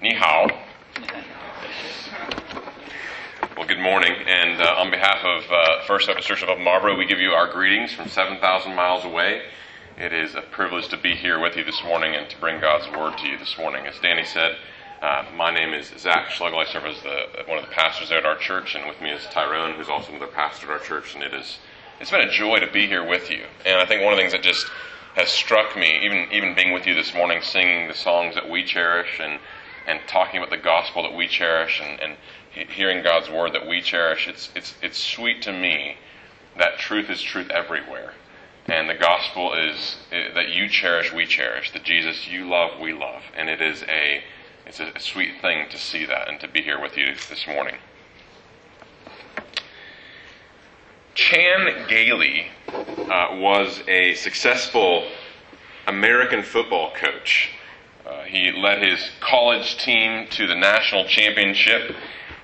[0.00, 0.46] Ni hao.
[3.56, 4.12] Well, good morning.
[4.26, 7.50] And uh, on behalf of uh, First Baptist Church of Marlboro, we give you our
[7.52, 9.42] greetings from 7,000 miles away.
[9.96, 12.88] It is a privilege to be here with you this morning and to bring God's
[12.96, 13.86] word to you this morning.
[13.86, 14.56] As Danny said,
[15.00, 16.58] uh, my name is Zach Schlegel.
[16.58, 19.10] I serve as the, one of the pastors there at our church, and with me
[19.10, 21.14] is Tyrone, who's also another pastor at our church.
[21.14, 21.58] And it is
[22.00, 23.44] it's been a joy to be here with you.
[23.64, 24.66] And I think one of the things that just
[25.14, 28.64] has struck me, even even being with you this morning, singing the songs that we
[28.64, 29.38] cherish and
[29.86, 32.16] and talking about the gospel that we cherish and, and
[32.70, 35.96] hearing God's word that we cherish, it's, it's, it's sweet to me
[36.56, 38.12] that truth is truth everywhere.
[38.66, 41.72] And the gospel is that you cherish, we cherish.
[41.72, 43.22] The Jesus you love, we love.
[43.36, 44.22] And it is a,
[44.66, 47.76] it's a sweet thing to see that and to be here with you this morning.
[51.14, 55.06] Chan Gailey uh, was a successful
[55.86, 57.50] American football coach.
[58.06, 61.96] Uh, he led his college team to the national championship,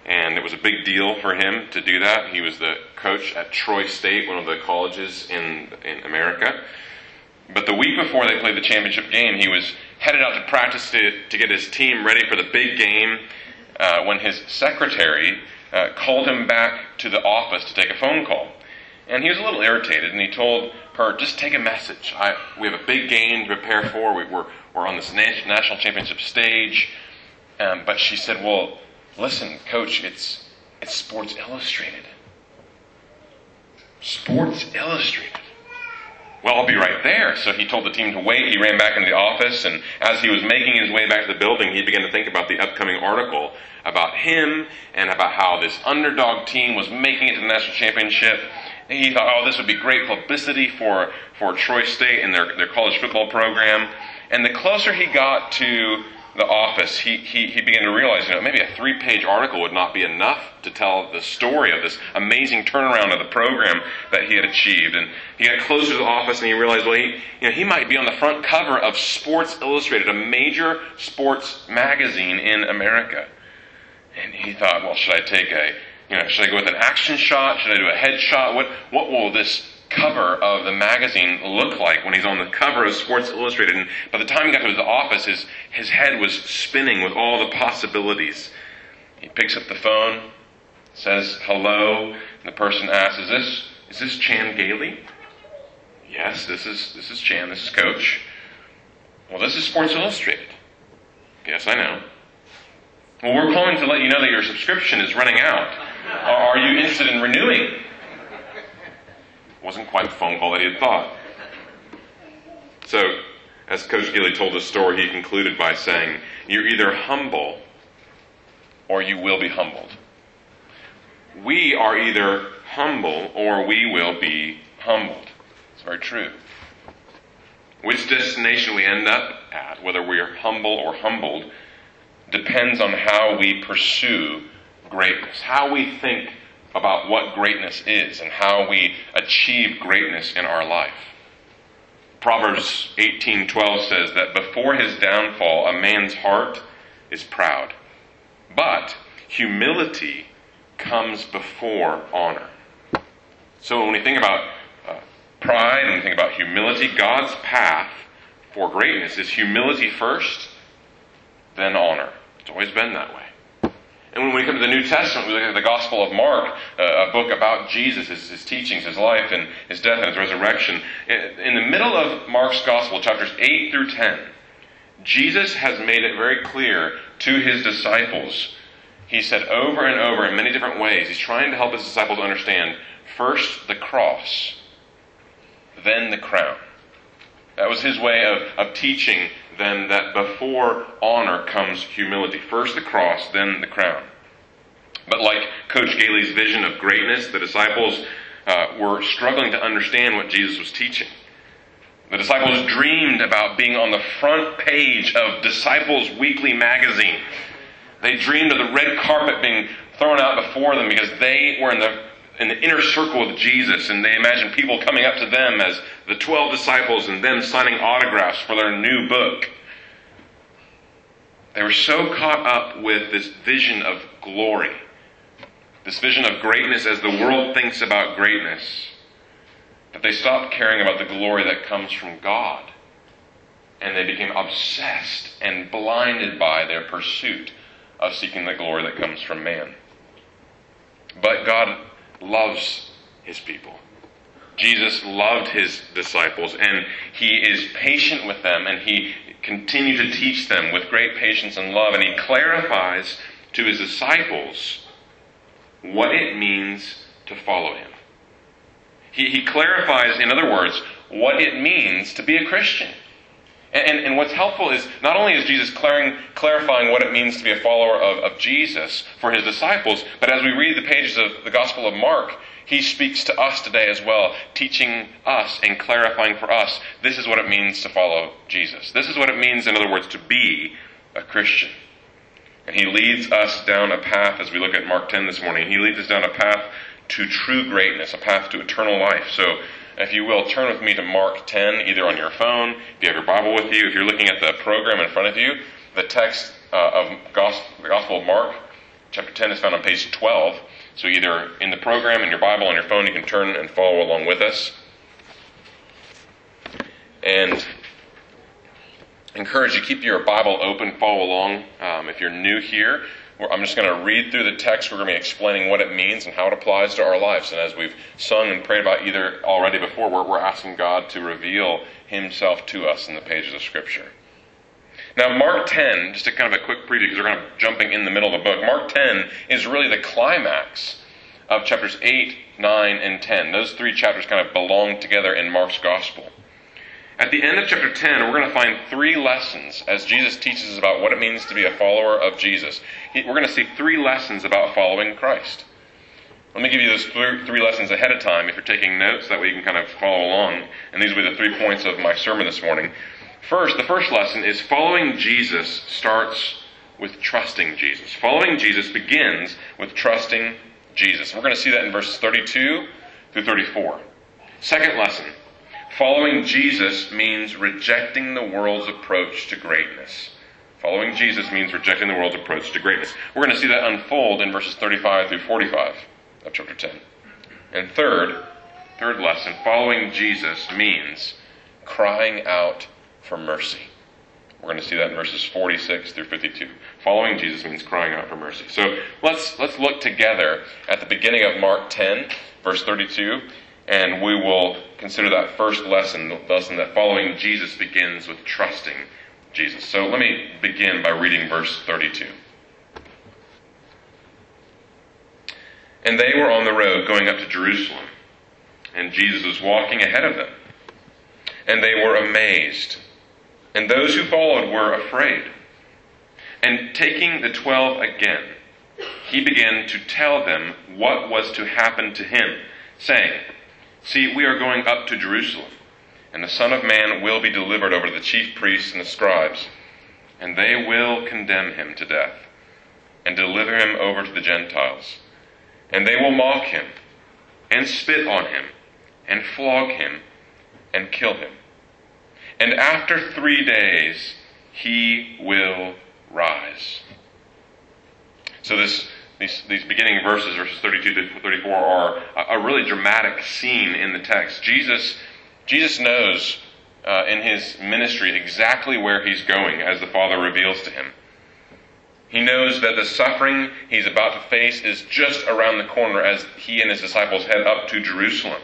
[0.06, 2.30] and it was a big deal for him to do that.
[2.30, 6.62] He was the coach at Troy State, one of the colleges in, in America.
[7.52, 10.90] But the week before they played the championship game, he was headed out to practice
[10.93, 13.18] to, to get his team ready for the big game
[13.79, 15.40] uh, when his secretary
[15.73, 18.49] uh, called him back to the office to take a phone call.
[19.09, 22.15] And he was a little irritated, and he told her, just take a message.
[22.16, 24.15] I, we have a big game to prepare for.
[24.15, 26.88] We, are we're on this national championship stage.
[27.59, 28.79] Um, but she said, well,
[29.18, 30.49] listen, coach, it's,
[30.80, 32.04] it's Sports Illustrated.
[34.01, 35.40] Sports Illustrated.
[36.43, 37.37] Well, I'll be right there.
[37.37, 38.51] So he told the team to wait.
[38.51, 41.32] He ran back into the office, and as he was making his way back to
[41.34, 43.52] the building, he began to think about the upcoming article
[43.84, 48.38] about him and about how this underdog team was making it to the national championship
[48.90, 52.66] he thought, oh, this would be great publicity for, for Troy State and their, their
[52.66, 53.88] college football program.
[54.30, 56.04] And the closer he got to
[56.36, 59.60] the office, he, he, he began to realize, you know, maybe a three page article
[59.60, 63.80] would not be enough to tell the story of this amazing turnaround of the program
[64.12, 64.94] that he had achieved.
[64.94, 67.65] And he got closer to the office and he realized, well, he, you know, he
[67.65, 73.26] might be on the front cover of Sports Illustrated, a major sports magazine in America.
[74.22, 75.72] And he thought, well, should I take a
[76.10, 77.60] you know, should I go with an action shot?
[77.60, 78.55] Should I do a headshot?
[78.56, 82.84] What, what will this cover of the magazine look like when he's on the cover
[82.84, 83.77] of Sports Illustrated?
[83.77, 87.12] And by the time he got to the office, his, his head was spinning with
[87.12, 88.50] all the possibilities.
[89.21, 90.31] He picks up the phone,
[90.95, 95.00] says hello, and the person asks, Is this, is this Chan Gailey?
[96.11, 98.21] Yes, this is, this is Chan, this is Coach.
[99.31, 100.49] Well, this is Sports Illustrated.
[101.47, 102.03] Yes, I know.
[103.23, 105.69] Well, we're calling to let you know that your subscription is running out.
[106.25, 107.81] Are you interested in renewing?
[109.62, 111.15] Wasn't quite the phone call that he had thought.
[112.87, 113.21] So,
[113.69, 117.59] as Coach Gailey told the story, he concluded by saying, You're either humble
[118.88, 119.91] or you will be humbled.
[121.44, 125.28] We are either humble or we will be humbled.
[125.75, 126.32] It's very true.
[127.82, 131.50] Which destination we end up at, whether we are humble or humbled,
[132.31, 134.43] depends on how we pursue
[134.88, 136.31] greatness, how we think
[136.75, 140.94] about what greatness is and how we achieve greatness in our life.
[142.20, 146.62] Proverbs 18:12 says that before his downfall a man's heart
[147.10, 147.72] is proud,
[148.54, 148.94] but
[149.26, 150.26] humility
[150.76, 152.48] comes before honor.
[153.60, 154.48] So when we think about
[154.87, 155.00] uh,
[155.41, 157.91] pride and we think about humility, God's path
[158.52, 160.48] for greatness is humility first,
[161.56, 162.10] then honor.
[162.38, 163.30] It's always been that way.
[164.12, 166.56] And when we come to the New Testament, we look at the Gospel of Mark,
[166.78, 170.16] uh, a book about Jesus, his, his, teachings, his life, and his death and his
[170.16, 170.82] resurrection.
[171.09, 174.19] In the middle of Mark's Gospel, chapters 8 through 10,
[175.04, 178.54] Jesus has made it very clear to his disciples.
[179.06, 182.19] He said over and over in many different ways, he's trying to help his disciples
[182.19, 182.76] understand
[183.16, 184.56] first the cross,
[185.84, 186.56] then the crown.
[187.56, 189.28] That was his way of, of teaching
[189.59, 192.41] them that before honor comes humility.
[192.50, 194.02] First the cross, then the crown.
[195.08, 198.05] But like Coach Gailey's vision of greatness, the disciples
[198.47, 201.08] uh, were struggling to understand what Jesus was teaching.
[202.11, 207.20] The disciples dreamed about being on the front page of Disciples Weekly magazine.
[208.02, 209.69] They dreamed of the red carpet being
[209.99, 212.10] thrown out before them because they were in the
[212.40, 215.81] in the inner circle with Jesus, and they imagined people coming up to them as
[216.08, 219.48] the 12 disciples and them signing autographs for their new book.
[221.54, 224.75] They were so caught up with this vision of glory,
[225.84, 228.88] this vision of greatness as the world thinks about greatness,
[229.92, 232.64] that they stopped caring about the glory that comes from God.
[233.81, 237.52] and they became obsessed and blinded by their pursuit
[237.98, 239.75] of seeking the glory that comes from man.
[241.22, 241.78] But God
[242.20, 242.90] loves
[243.22, 243.75] his people.
[244.56, 246.84] Jesus loved his disciples, and
[247.14, 251.72] he is patient with them, and he continued to teach them with great patience and
[251.72, 253.17] love, and he clarifies
[253.55, 254.87] to his disciples
[255.82, 256.96] what it means
[257.26, 257.90] to follow him.
[259.12, 262.93] He, he clarifies, in other words, what it means to be a Christian.
[263.72, 267.44] And, and, what's helpful is not only is Jesus clarifying, clarifying what it means to
[267.44, 271.17] be a follower of, of Jesus for his disciples, but as we read the pages
[271.17, 272.34] of the Gospel of Mark,
[272.67, 277.28] he speaks to us today as well, teaching us and clarifying for us this is
[277.28, 278.90] what it means to follow Jesus.
[278.93, 280.75] This is what it means, in other words, to be
[281.14, 281.70] a Christian.
[282.66, 285.69] And he leads us down a path, as we look at Mark 10 this morning,
[285.69, 286.64] he leads us down a path
[287.08, 289.28] to true greatness, a path to eternal life.
[289.31, 289.61] So
[290.00, 293.08] if you will, turn with me to Mark 10, either on your phone, if you
[293.08, 295.61] have your Bible with you, if you're looking at the program in front of you.
[295.94, 298.56] The text uh, of gospel, the Gospel of Mark,
[299.11, 300.56] chapter 10, is found on page 12.
[300.97, 303.69] So either in the program, in your Bible, on your phone, you can turn and
[303.69, 304.73] follow along with us.
[307.23, 307.64] And
[309.35, 311.64] encourage you keep your Bible open, follow along.
[311.81, 313.05] Um, if you're new here,
[313.48, 314.90] I'm just going to read through the text.
[314.90, 317.52] We're going to be explaining what it means and how it applies to our lives.
[317.52, 321.20] And as we've sung and prayed about either already before, we're, we're asking God to
[321.20, 324.10] reveal Himself to us in the pages of Scripture.
[325.16, 327.92] Now, Mark 10, just a kind of a quick preview because we're kind of jumping
[327.92, 328.60] in the middle of the book.
[328.64, 331.00] Mark 10 is really the climax
[331.48, 333.52] of chapters 8, 9, and 10.
[333.52, 336.31] Those three chapters kind of belong together in Mark's Gospel.
[337.20, 340.70] At the end of chapter 10, we're going to find three lessons as Jesus teaches
[340.70, 342.81] us about what it means to be a follower of Jesus.
[343.14, 345.67] We're going to see three lessons about following Christ.
[346.55, 349.38] Let me give you those three lessons ahead of time if you're taking notes, that
[349.38, 350.62] way you can kind of follow along.
[350.94, 352.90] And these will be the three points of my sermon this morning.
[353.50, 356.62] First, the first lesson is following Jesus starts
[356.99, 358.14] with trusting Jesus.
[358.14, 360.55] Following Jesus begins with trusting
[360.94, 361.34] Jesus.
[361.34, 362.87] We're going to see that in verses 32
[363.34, 364.00] through 34.
[364.62, 365.26] Second lesson
[365.98, 370.31] Following Jesus means rejecting the world's approach to greatness.
[370.81, 373.12] Following Jesus means rejecting the world's approach to greatness.
[373.34, 375.96] We're going to see that unfold in verses 35 through 45
[376.46, 377.00] of chapter 10.
[377.72, 378.44] And third,
[378.98, 381.34] third lesson, following Jesus means
[381.84, 382.87] crying out
[383.22, 383.81] for mercy.
[384.60, 386.69] We're going to see that in verses 46 through 52.
[387.02, 388.64] Following Jesus means crying out for mercy.
[388.69, 392.26] So let's let's look together at the beginning of Mark 10,
[392.62, 393.40] verse 32,
[393.90, 398.96] and we will consider that first lesson, the lesson that following Jesus begins with trusting
[399.52, 399.84] Jesus.
[399.84, 402.25] So let me begin by reading verse 32.
[406.04, 408.04] And they were on the road going up to Jerusalem,
[408.94, 410.50] and Jesus was walking ahead of them.
[411.66, 412.96] And they were amazed,
[413.75, 415.42] and those who followed were afraid.
[416.62, 418.44] And taking the twelve again,
[419.28, 422.60] he began to tell them what was to happen to him,
[422.98, 423.32] saying,
[424.02, 425.70] See, we are going up to Jerusalem,
[426.32, 429.05] and the Son of Man will be delivered over to the chief priests and the
[429.05, 429.69] scribes,
[430.41, 432.35] and they will condemn him to death,
[433.26, 435.19] and deliver him over to the Gentiles.
[435.91, 436.87] And they will mock him,
[437.70, 438.67] and spit on him,
[439.29, 440.20] and flog him,
[440.94, 441.52] and kill him.
[442.58, 444.35] And after three days,
[444.73, 445.94] he will
[446.31, 447.00] rise.
[448.62, 449.09] So this
[449.40, 454.12] these, these beginning verses, verses 32 to 34, are a, a really dramatic scene in
[454.12, 454.62] the text.
[454.62, 455.16] Jesus,
[455.66, 456.59] Jesus knows
[457.06, 461.06] uh, in his ministry exactly where he's going as the Father reveals to him.
[462.28, 466.44] He knows that the suffering he's about to face is just around the corner as
[466.59, 468.61] he and his disciples head up to Jerusalem.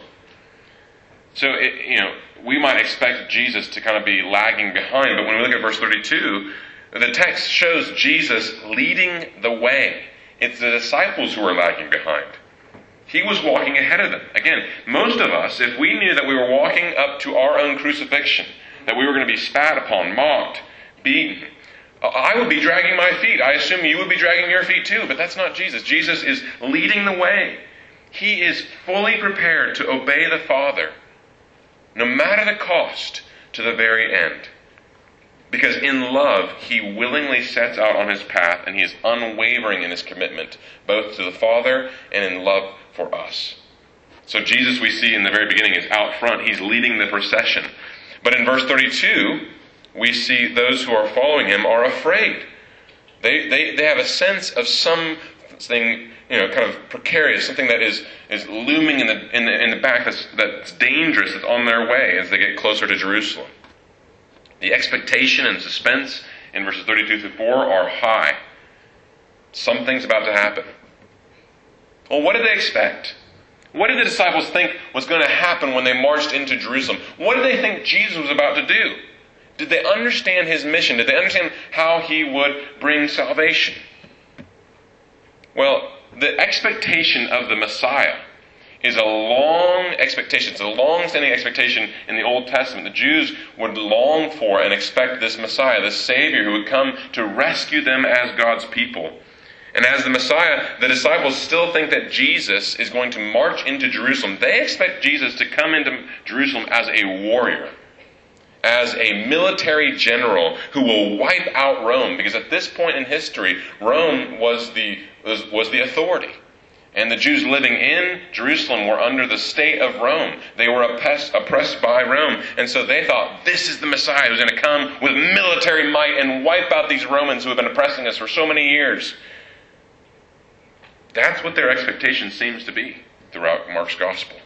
[1.34, 2.14] So, it, you know,
[2.44, 5.62] we might expect Jesus to kind of be lagging behind, but when we look at
[5.62, 6.52] verse 32,
[6.92, 10.04] the text shows Jesus leading the way.
[10.40, 12.26] It's the disciples who are lagging behind.
[13.06, 14.22] He was walking ahead of them.
[14.34, 17.78] Again, most of us, if we knew that we were walking up to our own
[17.78, 18.46] crucifixion,
[18.86, 20.60] that we were going to be spat upon, mocked,
[21.02, 21.48] beaten,
[22.02, 23.40] I would be dragging my feet.
[23.40, 25.82] I assume you would be dragging your feet too, but that's not Jesus.
[25.82, 27.58] Jesus is leading the way.
[28.10, 30.90] He is fully prepared to obey the Father,
[31.94, 33.22] no matter the cost,
[33.54, 34.48] to the very end.
[35.50, 39.90] Because in love, he willingly sets out on his path and he is unwavering in
[39.90, 43.54] his commitment, both to the Father and in love for us.
[44.26, 46.48] So Jesus, we see in the very beginning, is out front.
[46.48, 47.64] He's leading the procession.
[48.24, 49.46] But in verse 32,
[49.94, 52.44] we see those who are following him are afraid.
[53.22, 57.82] They, they, they have a sense of something, you know, kind of precarious, something that
[57.82, 61.64] is, is looming in the, in the, in the back that's, that's dangerous, that's on
[61.64, 63.48] their way as they get closer to Jerusalem.
[64.60, 66.22] The expectation and suspense
[66.54, 68.36] in verses 32 through 4 are high.
[69.52, 70.64] Something's about to happen.
[72.10, 73.14] Well, what did they expect?
[73.72, 76.98] What did the disciples think was going to happen when they marched into Jerusalem?
[77.18, 78.96] What did they think Jesus was about to do?
[79.58, 80.96] Did they understand his mission?
[80.96, 83.74] Did they understand how he would bring salvation?
[85.54, 88.16] Well, the expectation of the Messiah
[88.86, 90.52] is a long expectation.
[90.52, 92.84] It's a long standing expectation in the Old Testament.
[92.84, 97.26] The Jews would long for and expect this Messiah, this Savior who would come to
[97.26, 99.18] rescue them as God's people.
[99.74, 103.90] And as the Messiah, the disciples still think that Jesus is going to march into
[103.90, 104.38] Jerusalem.
[104.40, 107.70] They expect Jesus to come into Jerusalem as a warrior
[108.66, 113.62] as a military general who will wipe out Rome, because at this point in history,
[113.80, 116.32] Rome was the, was, was the authority.
[116.96, 120.40] And the Jews living in Jerusalem were under the state of Rome.
[120.56, 122.42] They were oppressed, oppressed by Rome.
[122.56, 126.18] And so they thought, this is the Messiah who's going to come with military might
[126.18, 129.14] and wipe out these Romans who have been oppressing us for so many years.
[131.12, 132.96] That's what their expectation seems to be
[133.30, 134.38] throughout Mark's gospel.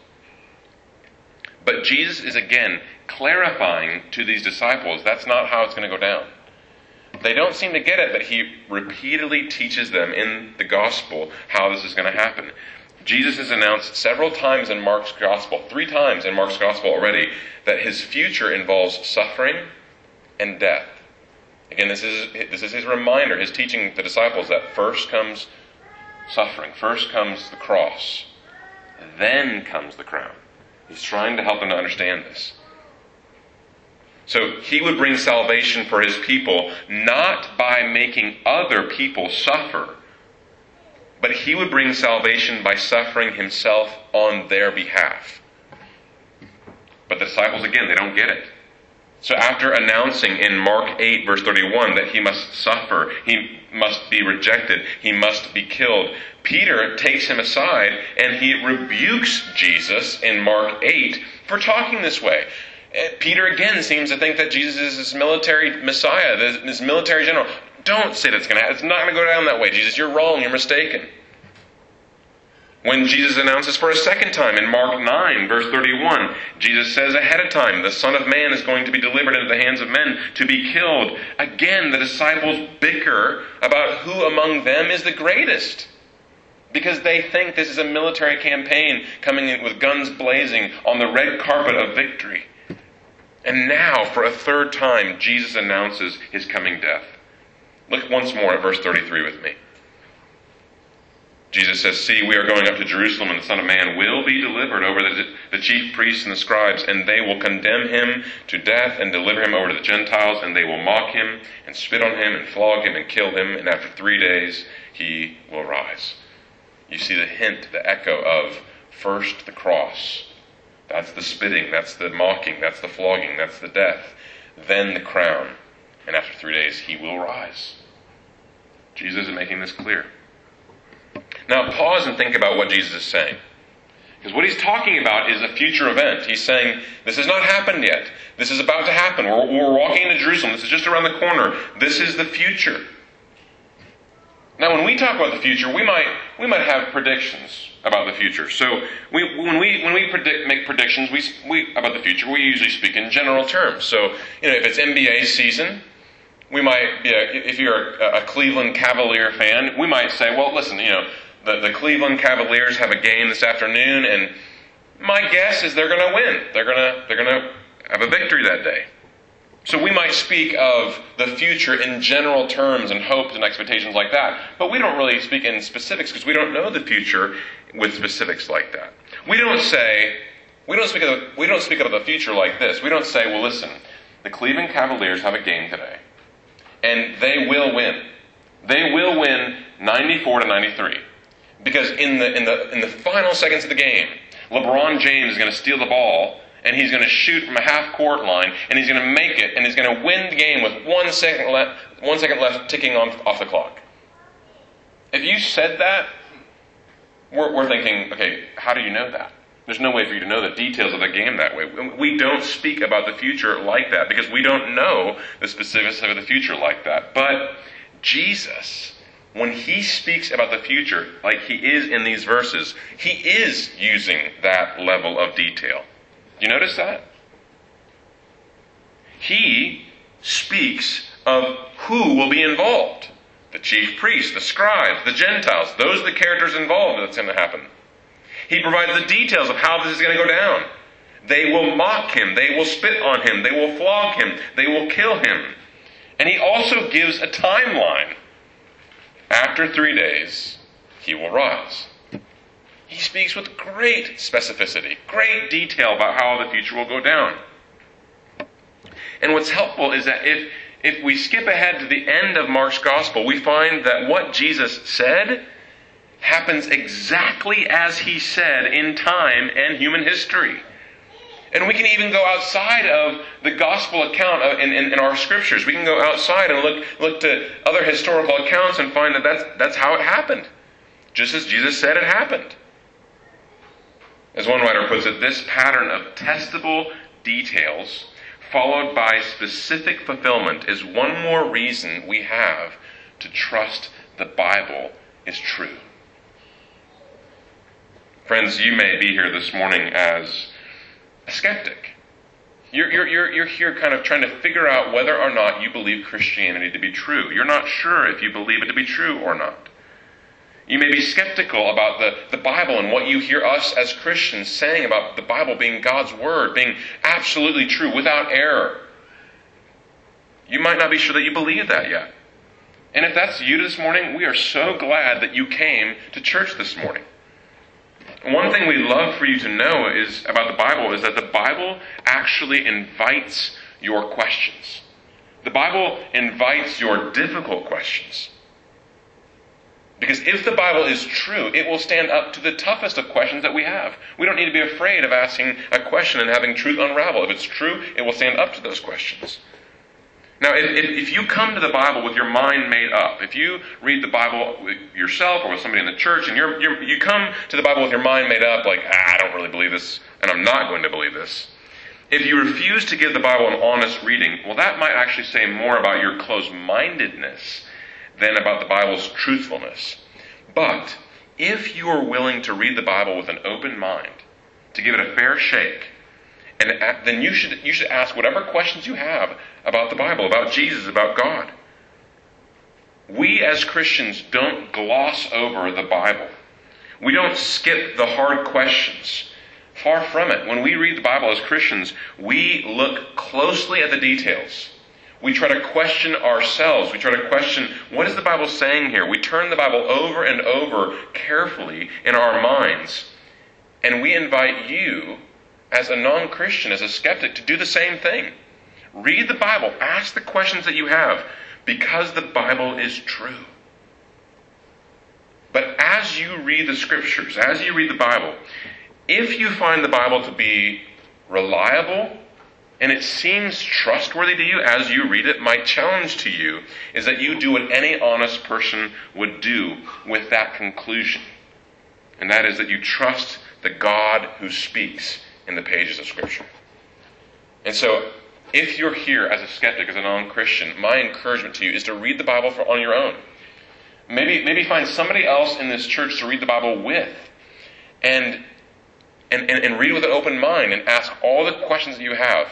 [1.64, 6.00] But Jesus is again clarifying to these disciples that's not how it's going to go
[6.00, 6.26] down.
[7.22, 11.68] They don't seem to get it, but he repeatedly teaches them in the gospel how
[11.68, 12.50] this is going to happen.
[13.04, 17.28] Jesus has announced several times in Mark's gospel, three times in Mark's gospel already,
[17.66, 19.56] that his future involves suffering
[20.38, 20.88] and death.
[21.70, 25.46] Again, this is, this is his reminder, his teaching the disciples that first comes
[26.30, 28.26] suffering, first comes the cross,
[29.18, 30.34] then comes the crown.
[30.88, 32.52] He's trying to help them to understand this.
[34.30, 39.96] So he would bring salvation for his people not by making other people suffer,
[41.20, 45.42] but he would bring salvation by suffering himself on their behalf.
[47.08, 48.44] But the disciples, again, they don't get it.
[49.20, 54.22] So after announcing in Mark 8, verse 31, that he must suffer, he must be
[54.22, 60.84] rejected, he must be killed, Peter takes him aside and he rebukes Jesus in Mark
[60.84, 62.46] 8 for talking this way.
[62.92, 67.46] Eh, Peter again seems to think that Jesus is this military messiah, this military general.
[67.84, 68.76] Don't say that's going to happen.
[68.76, 69.96] It's not going to go down that way, Jesus.
[69.96, 70.40] You're wrong.
[70.40, 71.08] You're mistaken.
[72.82, 77.38] When Jesus announces for a second time in Mark 9, verse 31, Jesus says ahead
[77.40, 79.90] of time, the Son of Man is going to be delivered into the hands of
[79.90, 81.18] men to be killed.
[81.38, 85.88] Again, the disciples bicker about who among them is the greatest.
[86.72, 91.12] Because they think this is a military campaign coming in with guns blazing on the
[91.12, 92.44] red carpet of victory.
[93.44, 97.04] And now, for a third time, Jesus announces his coming death.
[97.90, 99.54] Look once more at verse 33 with me.
[101.50, 104.24] Jesus says, See, we are going up to Jerusalem, and the Son of Man will
[104.24, 108.22] be delivered over the, the chief priests and the scribes, and they will condemn him
[108.46, 111.74] to death and deliver him over to the Gentiles, and they will mock him and
[111.74, 115.64] spit on him and flog him and kill him, and after three days he will
[115.64, 116.14] rise.
[116.88, 118.58] You see the hint, the echo of
[118.90, 120.29] first the cross.
[120.90, 124.04] That's the spitting, that's the mocking, that's the flogging, that's the death.
[124.66, 125.54] Then the crown.
[126.06, 127.76] And after three days he will rise.
[128.94, 130.06] Jesus is making this clear.
[131.48, 133.36] Now, pause and think about what Jesus is saying.
[134.18, 136.26] Because what he's talking about is a future event.
[136.26, 138.10] He's saying, This has not happened yet.
[138.36, 139.24] This is about to happen.
[139.24, 140.52] We're, we're walking into Jerusalem.
[140.52, 141.56] This is just around the corner.
[141.78, 142.84] This is the future.
[144.60, 146.04] Now, when we talk about the future, we might,
[146.38, 148.50] we might have predictions about the future.
[148.50, 152.40] So, we, when we, when we predict, make predictions we, we, about the future, we
[152.40, 153.84] usually speak in general terms.
[153.84, 155.80] So, you know, if it's NBA season,
[156.52, 160.90] we might, if you're a, a Cleveland Cavalier fan, we might say, well, listen, you
[160.90, 161.08] know,
[161.46, 164.30] the, the Cleveland Cavaliers have a game this afternoon, and
[165.00, 166.42] my guess is they're going to win.
[166.52, 167.52] They're going to they're going to
[167.88, 168.84] have a victory that day.
[169.64, 174.10] So we might speak of the future in general terms and hopes and expectations like
[174.12, 177.36] that, but we don't really speak in specifics because we don't know the future
[177.74, 178.94] with specifics like that.
[179.28, 180.16] We don't say
[180.66, 182.82] we don't speak of we don't speak of the future like this.
[182.82, 183.70] We don't say, well, listen,
[184.22, 185.98] the Cleveland Cavaliers have a game today,
[186.82, 188.02] and they will win.
[188.66, 190.98] They will win 94 to 93.
[191.62, 194.08] Because in the, in the, in the final seconds of the game,
[194.50, 197.60] LeBron James is going to steal the ball and he's going to shoot from a
[197.62, 200.36] half court line and he's going to make it and he's going to win the
[200.36, 203.80] game with one second left, one second left ticking on, off the clock.
[205.12, 206.08] If you said that,
[207.32, 209.32] we're, we're thinking, okay, how do you know that?
[209.66, 211.70] There's no way for you to know the details of the game that way.
[211.98, 216.16] We don't speak about the future like that because we don't know the specifics of
[216.16, 217.14] the future like that.
[217.14, 217.56] But
[218.02, 218.94] Jesus
[219.32, 224.32] when he speaks about the future, like he is in these verses, he is using
[224.42, 225.82] that level of detail.
[226.40, 227.02] Do you notice that?
[229.18, 229.86] He
[230.22, 231.56] speaks of
[231.86, 233.08] who will be involved
[233.52, 235.68] the chief priests, the scribes, the Gentiles.
[235.76, 237.62] Those are the characters involved that's going to happen.
[238.48, 240.64] He provides the details of how this is going to go down.
[241.26, 244.88] They will mock him, they will spit on him, they will flog him, they will
[244.88, 245.54] kill him.
[246.18, 248.14] And he also gives a timeline.
[249.30, 250.58] After three days,
[251.00, 251.86] he will rise.
[252.90, 257.38] He speaks with great specificity, great detail about how the future will go down.
[259.22, 260.50] And what's helpful is that if,
[260.82, 264.82] if we skip ahead to the end of Mark's gospel, we find that what Jesus
[264.88, 265.46] said
[266.18, 270.60] happens exactly as he said in time and human history.
[271.52, 275.64] And we can even go outside of the gospel account in, in, in, our scriptures.
[275.64, 279.44] We can go outside and look, look to other historical accounts and find that that's,
[279.58, 280.48] that's how it happened.
[281.14, 282.56] Just as Jesus said it happened.
[284.34, 286.92] As one writer puts it, this pattern of testable
[287.24, 288.06] details
[288.52, 292.72] followed by specific fulfillment is one more reason we have
[293.20, 294.90] to trust the Bible
[295.26, 295.76] is true.
[298.26, 300.48] Friends, you may be here this morning as
[301.26, 301.96] a skeptic.
[302.72, 305.72] You're, you're, you're, you're here kind of trying to figure out whether or not you
[305.72, 307.30] believe Christianity to be true.
[307.30, 309.69] You're not sure if you believe it to be true or not.
[310.70, 314.46] You may be skeptical about the, the Bible and what you hear us as Christians
[314.46, 318.78] saying about the Bible being God's Word, being absolutely true, without error.
[320.48, 322.14] You might not be sure that you believe that yet.
[322.94, 326.56] And if that's you this morning, we are so glad that you came to church
[326.56, 327.02] this morning.
[328.26, 331.30] One thing we love for you to know is about the Bible is that the
[331.32, 334.82] Bible actually invites your questions.
[335.42, 338.29] The Bible invites your difficult questions.
[340.00, 343.42] Because if the Bible is true, it will stand up to the toughest of questions
[343.42, 343.94] that we have.
[344.18, 347.22] We don't need to be afraid of asking a question and having truth unravel.
[347.24, 349.38] If it's true, it will stand up to those questions.
[350.40, 353.60] Now, if, if, you come to the Bible with your mind made up, if you
[353.82, 354.56] read the Bible
[354.96, 357.82] yourself or with somebody in the church, and you're, you're, you come to the Bible
[357.82, 360.70] with your mind made up, like, ah, I don't really believe this, and I'm not
[360.70, 361.48] going to believe this,
[362.10, 365.44] if you refuse to give the Bible an honest reading, well, that might actually say
[365.44, 367.66] more about your closed mindedness
[368.18, 369.96] than about the Bible's truthfulness.
[370.54, 370.96] But
[371.38, 374.12] if you are willing to read the Bible with an open mind,
[374.74, 375.86] to give it a fair shake,
[376.60, 376.70] and
[377.06, 380.86] then you should, you should ask whatever questions you have about the Bible, about Jesus,
[380.86, 381.50] about God.
[383.08, 386.28] We as Christians don't gloss over the Bible.
[387.00, 389.30] We don't skip the hard questions.
[389.82, 390.46] Far from it.
[390.46, 394.68] When we read the Bible as Christians, we look closely at the details.
[395.22, 396.92] We try to question ourselves.
[396.92, 399.06] We try to question what is the Bible saying here?
[399.06, 403.04] We turn the Bible over and over carefully in our minds.
[403.82, 405.18] And we invite you,
[405.72, 408.32] as a non Christian, as a skeptic, to do the same thing.
[408.92, 411.24] Read the Bible, ask the questions that you have,
[411.64, 413.44] because the Bible is true.
[415.52, 418.34] But as you read the scriptures, as you read the Bible,
[419.08, 420.82] if you find the Bible to be
[421.28, 422.16] reliable
[422.80, 426.60] and it seems trustworthy to you as you read it, my challenge to you
[426.94, 431.20] is that you do what any honest person would do with that conclusion.
[432.18, 436.46] And that is that you trust the God who speaks in the pages of Scripture.
[437.66, 438.10] And so,
[438.54, 441.84] if you're here as a skeptic, as a non Christian, my encouragement to you is
[441.84, 443.14] to read the Bible for, on your own.
[444.08, 447.14] Maybe, maybe find somebody else in this church to read the Bible with.
[448.02, 448.44] And
[449.30, 452.16] and, and, and, read with an open mind and ask all the questions that you
[452.16, 452.48] have.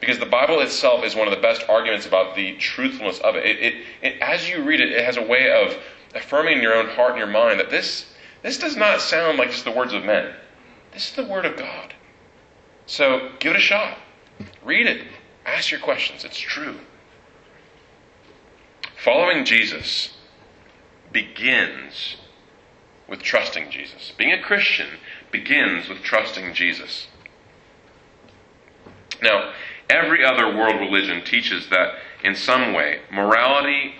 [0.00, 3.44] Because the Bible itself is one of the best arguments about the truthfulness of it.
[3.44, 4.22] It, it, it.
[4.22, 5.76] As you read it, it has a way of
[6.14, 8.06] affirming in your own heart and your mind that this,
[8.42, 10.32] this does not sound like just the words of men.
[10.92, 11.94] This is the Word of God.
[12.86, 13.98] So give it a shot.
[14.64, 15.06] Read it.
[15.44, 16.24] Ask your questions.
[16.24, 16.76] It's true.
[19.04, 20.16] Following Jesus
[21.12, 22.16] begins
[23.08, 24.12] with trusting Jesus.
[24.16, 24.88] Being a Christian
[25.30, 27.08] begins with trusting Jesus.
[29.22, 29.52] Now,
[29.90, 33.94] every other world religion teaches that in some way, morality,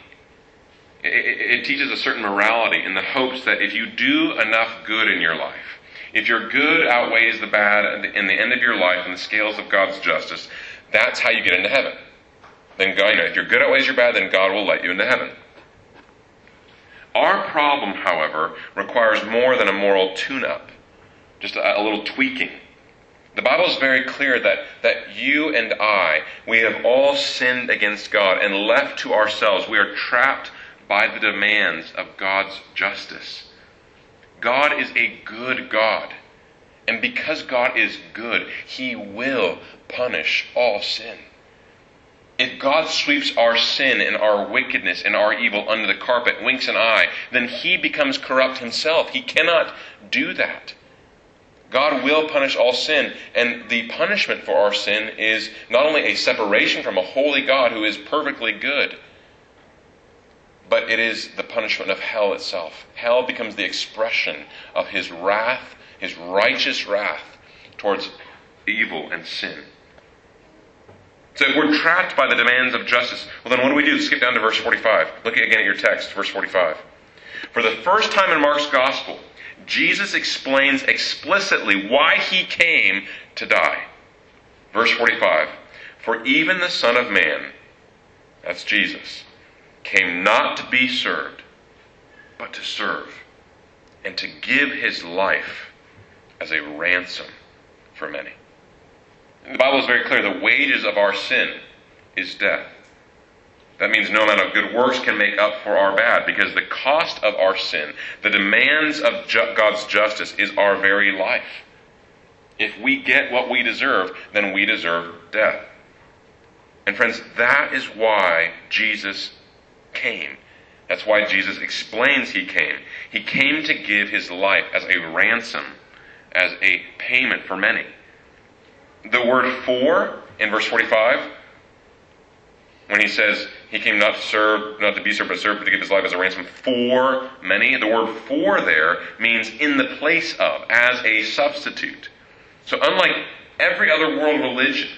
[1.03, 5.11] it, it, teaches a certain morality in the hopes that if you do enough good
[5.11, 5.79] in your life,
[6.13, 9.59] if your good outweighs the bad in the end of your life in the scales
[9.59, 10.49] of God's justice,
[10.93, 11.93] that's how you get into heaven.
[12.77, 14.91] Then God, you know, if your good outweighs your bad, then God will let you
[14.91, 15.31] into heaven.
[17.15, 20.71] Our problem, however, requires more than a moral tune up
[21.41, 22.51] just a, a little tweaking.
[23.41, 28.11] The Bible is very clear that, that you and I, we have all sinned against
[28.11, 29.67] God and left to ourselves.
[29.67, 30.51] We are trapped
[30.87, 33.45] by the demands of God's justice.
[34.43, 36.13] God is a good God.
[36.87, 41.17] And because God is good, He will punish all sin.
[42.39, 46.69] If God sweeps our sin and our wickedness and our evil under the carpet, winks
[46.69, 49.09] an eye, then he becomes corrupt himself.
[49.09, 49.75] He cannot
[50.11, 50.75] do that.
[51.71, 56.17] God will punish all sin, and the punishment for our sin is not only a
[56.17, 58.97] separation from a holy God who is perfectly good,
[60.69, 62.87] but it is the punishment of hell itself.
[62.95, 67.23] Hell becomes the expression of his wrath, his righteous wrath
[67.77, 68.11] towards
[68.67, 69.65] evil and sin.
[71.35, 74.01] So if we're trapped by the demands of justice, well, then what do we do?
[74.01, 75.09] Skip down to verse 45.
[75.25, 76.77] Look again at your text, verse 45.
[77.53, 79.19] For the first time in Mark's gospel,
[79.71, 83.07] Jesus explains explicitly why he came
[83.37, 83.85] to die.
[84.73, 85.49] Verse 45
[86.03, 87.53] For even the Son of Man,
[88.43, 89.23] that's Jesus,
[89.85, 91.43] came not to be served,
[92.37, 93.15] but to serve,
[94.05, 95.71] and to give his life
[96.41, 97.27] as a ransom
[97.95, 98.33] for many.
[99.53, 101.61] The Bible is very clear the wages of our sin
[102.17, 102.67] is death.
[103.81, 106.67] That means no amount of good works can make up for our bad because the
[106.67, 111.65] cost of our sin, the demands of ju- God's justice, is our very life.
[112.59, 115.65] If we get what we deserve, then we deserve death.
[116.87, 119.31] And friends, that is why Jesus
[119.95, 120.37] came.
[120.87, 122.77] That's why Jesus explains he came.
[123.11, 125.65] He came to give his life as a ransom,
[126.33, 127.87] as a payment for many.
[129.11, 131.31] The word for in verse 45,
[132.89, 135.59] when he says he came not to serve, not to be served, but to serve,
[135.59, 139.51] but to give his life as a ransom for many, the word for there means
[139.61, 142.11] in the place of, as a substitute.
[142.67, 143.17] So unlike
[143.59, 144.89] every other world religion,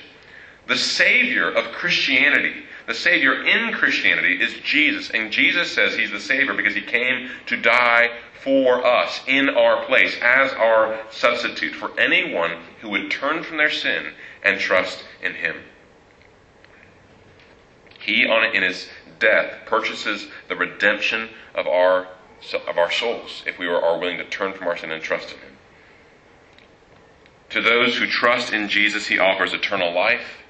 [0.66, 5.10] the Savior of Christianity the Savior in Christianity is Jesus.
[5.10, 8.10] And Jesus says He's the Savior because He came to die
[8.42, 13.70] for us in our place as our substitute for anyone who would turn from their
[13.70, 15.56] sin and trust in Him.
[18.04, 18.88] He, on in His
[19.18, 22.08] death, purchases the redemption of our,
[22.68, 25.38] of our souls if we are willing to turn from our sin and trust in
[25.38, 25.56] Him.
[27.50, 30.42] To those who trust in Jesus, He offers eternal life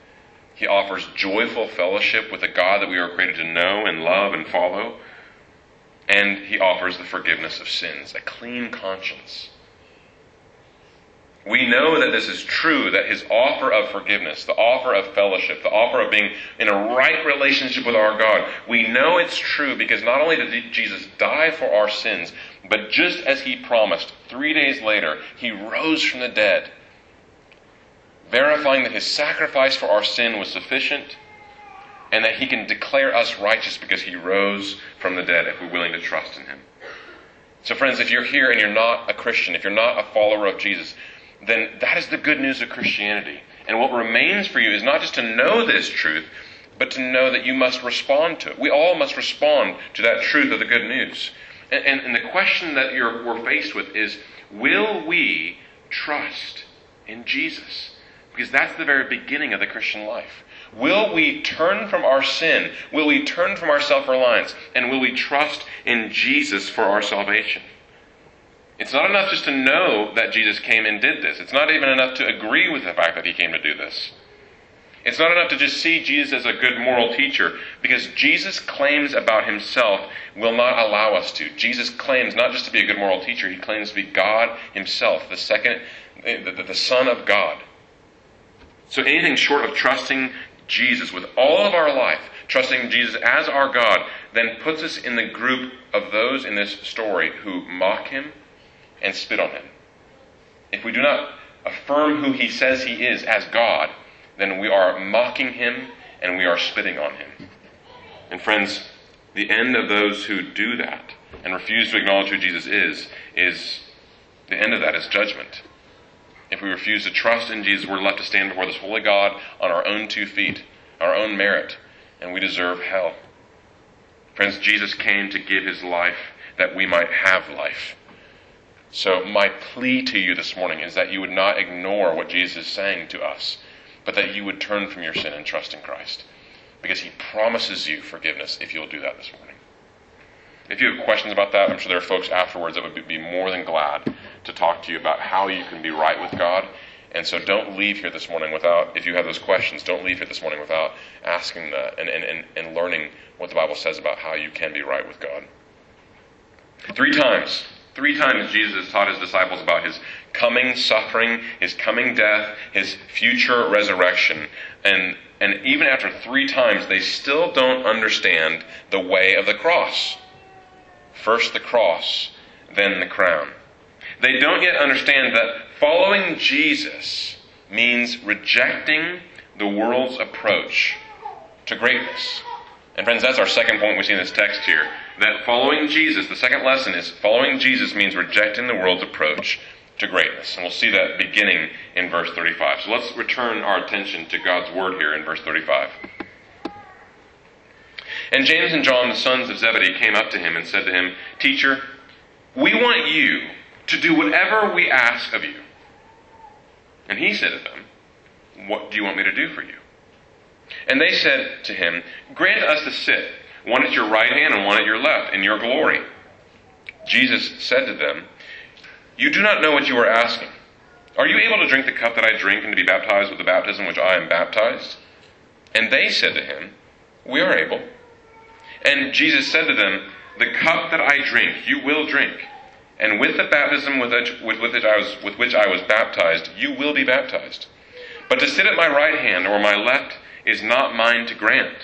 [0.55, 4.33] he offers joyful fellowship with a God that we are created to know and love
[4.33, 4.99] and follow.
[6.09, 9.49] And he offers the forgiveness of sins, a clean conscience.
[11.45, 15.63] We know that this is true, that his offer of forgiveness, the offer of fellowship,
[15.63, 19.77] the offer of being in a right relationship with our God, we know it's true
[19.77, 22.33] because not only did Jesus die for our sins,
[22.71, 26.71] but just as he promised, three days later, he rose from the dead
[28.33, 31.17] verifying that his sacrifice for our sin was sufficient
[32.11, 35.71] and that he can declare us righteous because he rose from the dead if we're
[35.71, 36.59] willing to trust in him.
[37.63, 40.47] So, friends, if you're here and you're not a Christian, if you're not a follower
[40.47, 40.95] of Jesus,
[41.47, 43.41] then that is the good news of Christianity.
[43.67, 46.25] And what remains for you is not just to know this truth,
[46.79, 48.59] but to know that you must respond to it.
[48.59, 51.31] We all must respond to that truth of the good news.
[51.71, 54.19] And, and, and the question that we're faced with is
[54.51, 55.59] will we
[55.91, 56.65] trust
[57.07, 57.91] in Jesus?
[58.35, 60.45] Because that's the very beginning of the Christian life.
[60.75, 62.73] Will we turn from our sin?
[62.93, 64.55] Will we turn from our self reliance?
[64.75, 67.63] And will we trust in Jesus for our salvation?
[68.79, 71.39] It's not enough just to know that Jesus came and did this.
[71.39, 74.13] It's not even enough to agree with the fact that he came to do this.
[75.05, 79.15] It's not enough to just see Jesus as a good moral teacher, because Jesus' claims
[79.15, 80.01] about himself
[80.37, 81.51] will not allow us to.
[81.57, 84.57] Jesus claims not just to be a good moral teacher, he claims to be God
[84.73, 85.81] himself, the second,
[86.25, 87.59] the, the Son of God.
[88.89, 90.31] So anything short of trusting
[90.69, 95.17] Jesus with all of our life, trusting Jesus as our God, then puts us in
[95.17, 98.33] the group of those in this story who mock him
[99.03, 99.65] and spit on him.
[100.73, 101.31] If we do not
[101.67, 103.91] affirm who he says he is as God,
[104.39, 105.89] then we are mocking him
[106.21, 107.49] and we are spitting on him.
[108.31, 108.89] And friends,
[109.35, 111.13] the end of those who do that
[111.45, 113.81] and refuse to acknowledge who Jesus is, is
[114.49, 115.63] the end of that is judgment.
[116.51, 119.41] If we refuse to trust in Jesus, we're left to stand before this holy God
[119.61, 120.63] on our own two feet,
[121.01, 121.77] our own merit,
[122.21, 123.15] and we deserve hell.
[124.35, 126.19] Friends, Jesus came to give his life
[126.59, 127.97] that we might have life.
[128.95, 132.67] So, my plea to you this morning is that you would not ignore what Jesus
[132.67, 133.57] is saying to us,
[134.05, 136.25] but that you would turn from your sin and trust in Christ.
[136.83, 139.57] Because he promises you forgiveness if you'll do that this morning.
[140.69, 143.17] If you have questions about that, I'm sure there are folks afterwards that would be
[143.17, 146.69] more than glad to talk to you about how you can be right with God.
[147.13, 150.19] And so don't leave here this morning without, if you have those questions, don't leave
[150.19, 150.93] here this morning without
[151.25, 154.75] asking that and, and, and, and learning what the Bible says about how you can
[154.75, 155.45] be right with God.
[156.95, 159.99] Three times, three times Jesus taught his disciples about his
[160.33, 164.49] coming suffering, his coming death, his future resurrection.
[164.85, 170.17] And And even after three times, they still don't understand the way of the cross.
[171.25, 172.31] First the cross,
[172.77, 173.49] then the crown.
[174.21, 177.37] They don't yet understand that following Jesus
[177.71, 179.21] means rejecting
[179.59, 180.95] the world's approach
[181.67, 182.43] to greatness.
[182.97, 184.89] And friends, that's our second point we see in this text here.
[185.21, 189.61] That following Jesus, the second lesson is following Jesus means rejecting the world's approach
[189.99, 190.55] to greatness.
[190.55, 192.81] And we'll see that beginning in verse 35.
[192.83, 195.91] So let's return our attention to God's word here in verse 35.
[198.33, 200.93] And James and John, the sons of Zebedee, came up to him and said to
[200.93, 201.83] him, Teacher,
[202.57, 203.49] we want you
[203.89, 205.61] to do whatever we ask of you.
[207.09, 209.75] And he said to them, What do you want me to do for you?
[210.89, 212.03] And they said to him,
[212.35, 213.33] Grant us to sit,
[213.67, 216.01] one at your right hand and one at your left, in your glory.
[217.07, 218.25] Jesus said to them,
[219.17, 220.49] You do not know what you are asking.
[221.19, 223.39] Are you able to drink the cup that I drink and to be baptized with
[223.39, 224.97] the baptism which I am baptized?
[225.75, 226.73] And they said to him,
[227.25, 227.81] We are able.
[228.85, 232.41] And Jesus said to them, The cup that I drink, you will drink.
[232.99, 236.51] And with the baptism with which, with, which I was, with which I was baptized,
[236.57, 237.67] you will be baptized.
[238.29, 240.15] But to sit at my right hand or my left
[240.47, 241.77] is not mine to grant,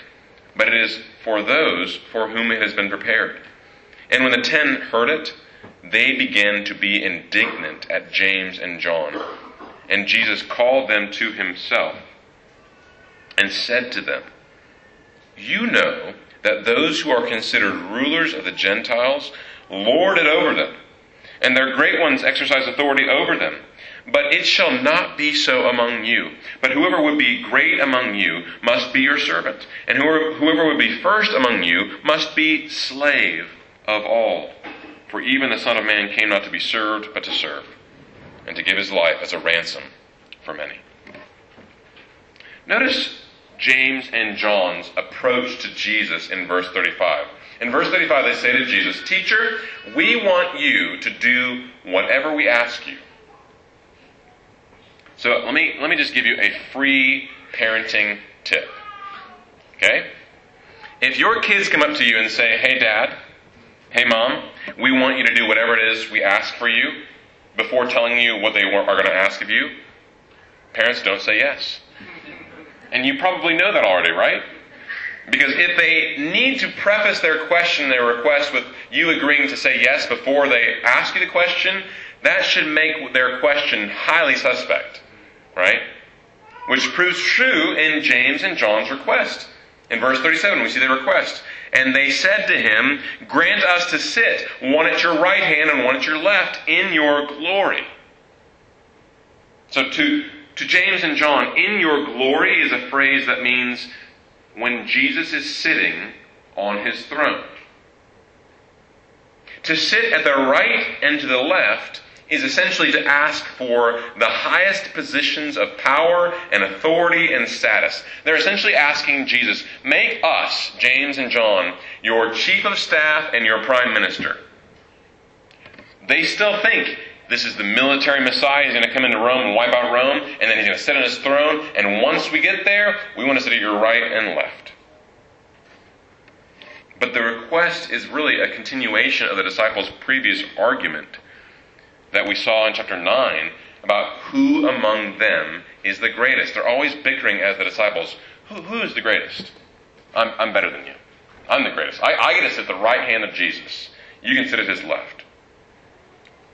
[0.55, 3.39] but it is for those for whom it has been prepared.
[4.09, 5.31] And when the ten heard it,
[5.83, 9.13] they began to be indignant at James and John.
[9.87, 11.97] And Jesus called them to himself
[13.37, 14.23] and said to them,
[15.37, 19.31] You know that those who are considered rulers of the Gentiles
[19.69, 20.73] lord it over them,
[21.43, 23.53] and their great ones exercise authority over them.
[24.11, 26.31] But it shall not be so among you.
[26.61, 30.79] But whoever would be great among you must be your servant, and whoever, whoever would
[30.79, 33.47] be first among you must be slave
[33.87, 34.51] of all.
[35.09, 37.65] For even the Son of Man came not to be served, but to serve,
[38.47, 39.83] and to give his life as a ransom
[40.43, 40.79] for many.
[42.67, 43.21] Notice
[43.57, 47.25] James and John's approach to Jesus in verse 35.
[47.61, 49.57] In verse 35, they say to Jesus, Teacher,
[49.95, 52.97] we want you to do whatever we ask you.
[55.19, 58.69] So let me, let me just give you a free parenting tip.
[59.75, 60.11] Okay?
[61.01, 63.17] If your kids come up to you and say, Hey, Dad,
[63.89, 64.43] hey, Mom,
[64.81, 67.03] we want you to do whatever it is we ask for you,
[67.57, 69.71] before telling you what they are going to ask of you,
[70.73, 71.81] parents don't say yes.
[72.93, 74.41] And you probably know that already, right?
[75.29, 79.81] Because if they need to preface their question, their request, with you agreeing to say
[79.81, 81.83] yes before they ask you the question,
[82.23, 85.01] that should make their question highly suspect,
[85.59, 85.81] right?
[86.67, 89.47] Which proves true in James and John's request.
[89.91, 91.43] In verse 37, we see the request.
[91.73, 95.83] And they said to him, Grant us to sit, one at your right hand and
[95.83, 97.83] one at your left, in your glory.
[99.69, 103.87] So to, to James and John, in your glory is a phrase that means
[104.55, 106.13] when Jesus is sitting
[106.55, 107.43] on his throne.
[109.63, 114.25] To sit at the right and to the left is essentially to ask for the
[114.25, 118.03] highest positions of power and authority and status.
[118.23, 123.63] They're essentially asking Jesus, make us, James and John, your chief of staff and your
[123.63, 124.37] prime minister.
[126.07, 126.97] They still think
[127.29, 128.65] this is the military Messiah.
[128.65, 130.83] He's going to come into Rome and wipe out Rome, and then he's going to
[130.83, 131.67] sit on his throne.
[131.75, 134.73] And once we get there, we want to sit at your right and left.
[136.99, 141.07] But the request is really a continuation of the disciples' previous argument
[142.11, 143.51] that we saw in chapter 9
[143.83, 146.53] about who among them is the greatest.
[146.53, 148.15] They're always bickering as the disciples
[148.49, 149.51] who, who is the greatest?
[150.15, 150.95] I'm, I'm better than you.
[151.47, 152.01] I'm the greatest.
[152.03, 153.89] I, I get to sit at the right hand of Jesus.
[154.21, 155.23] You can sit at his left.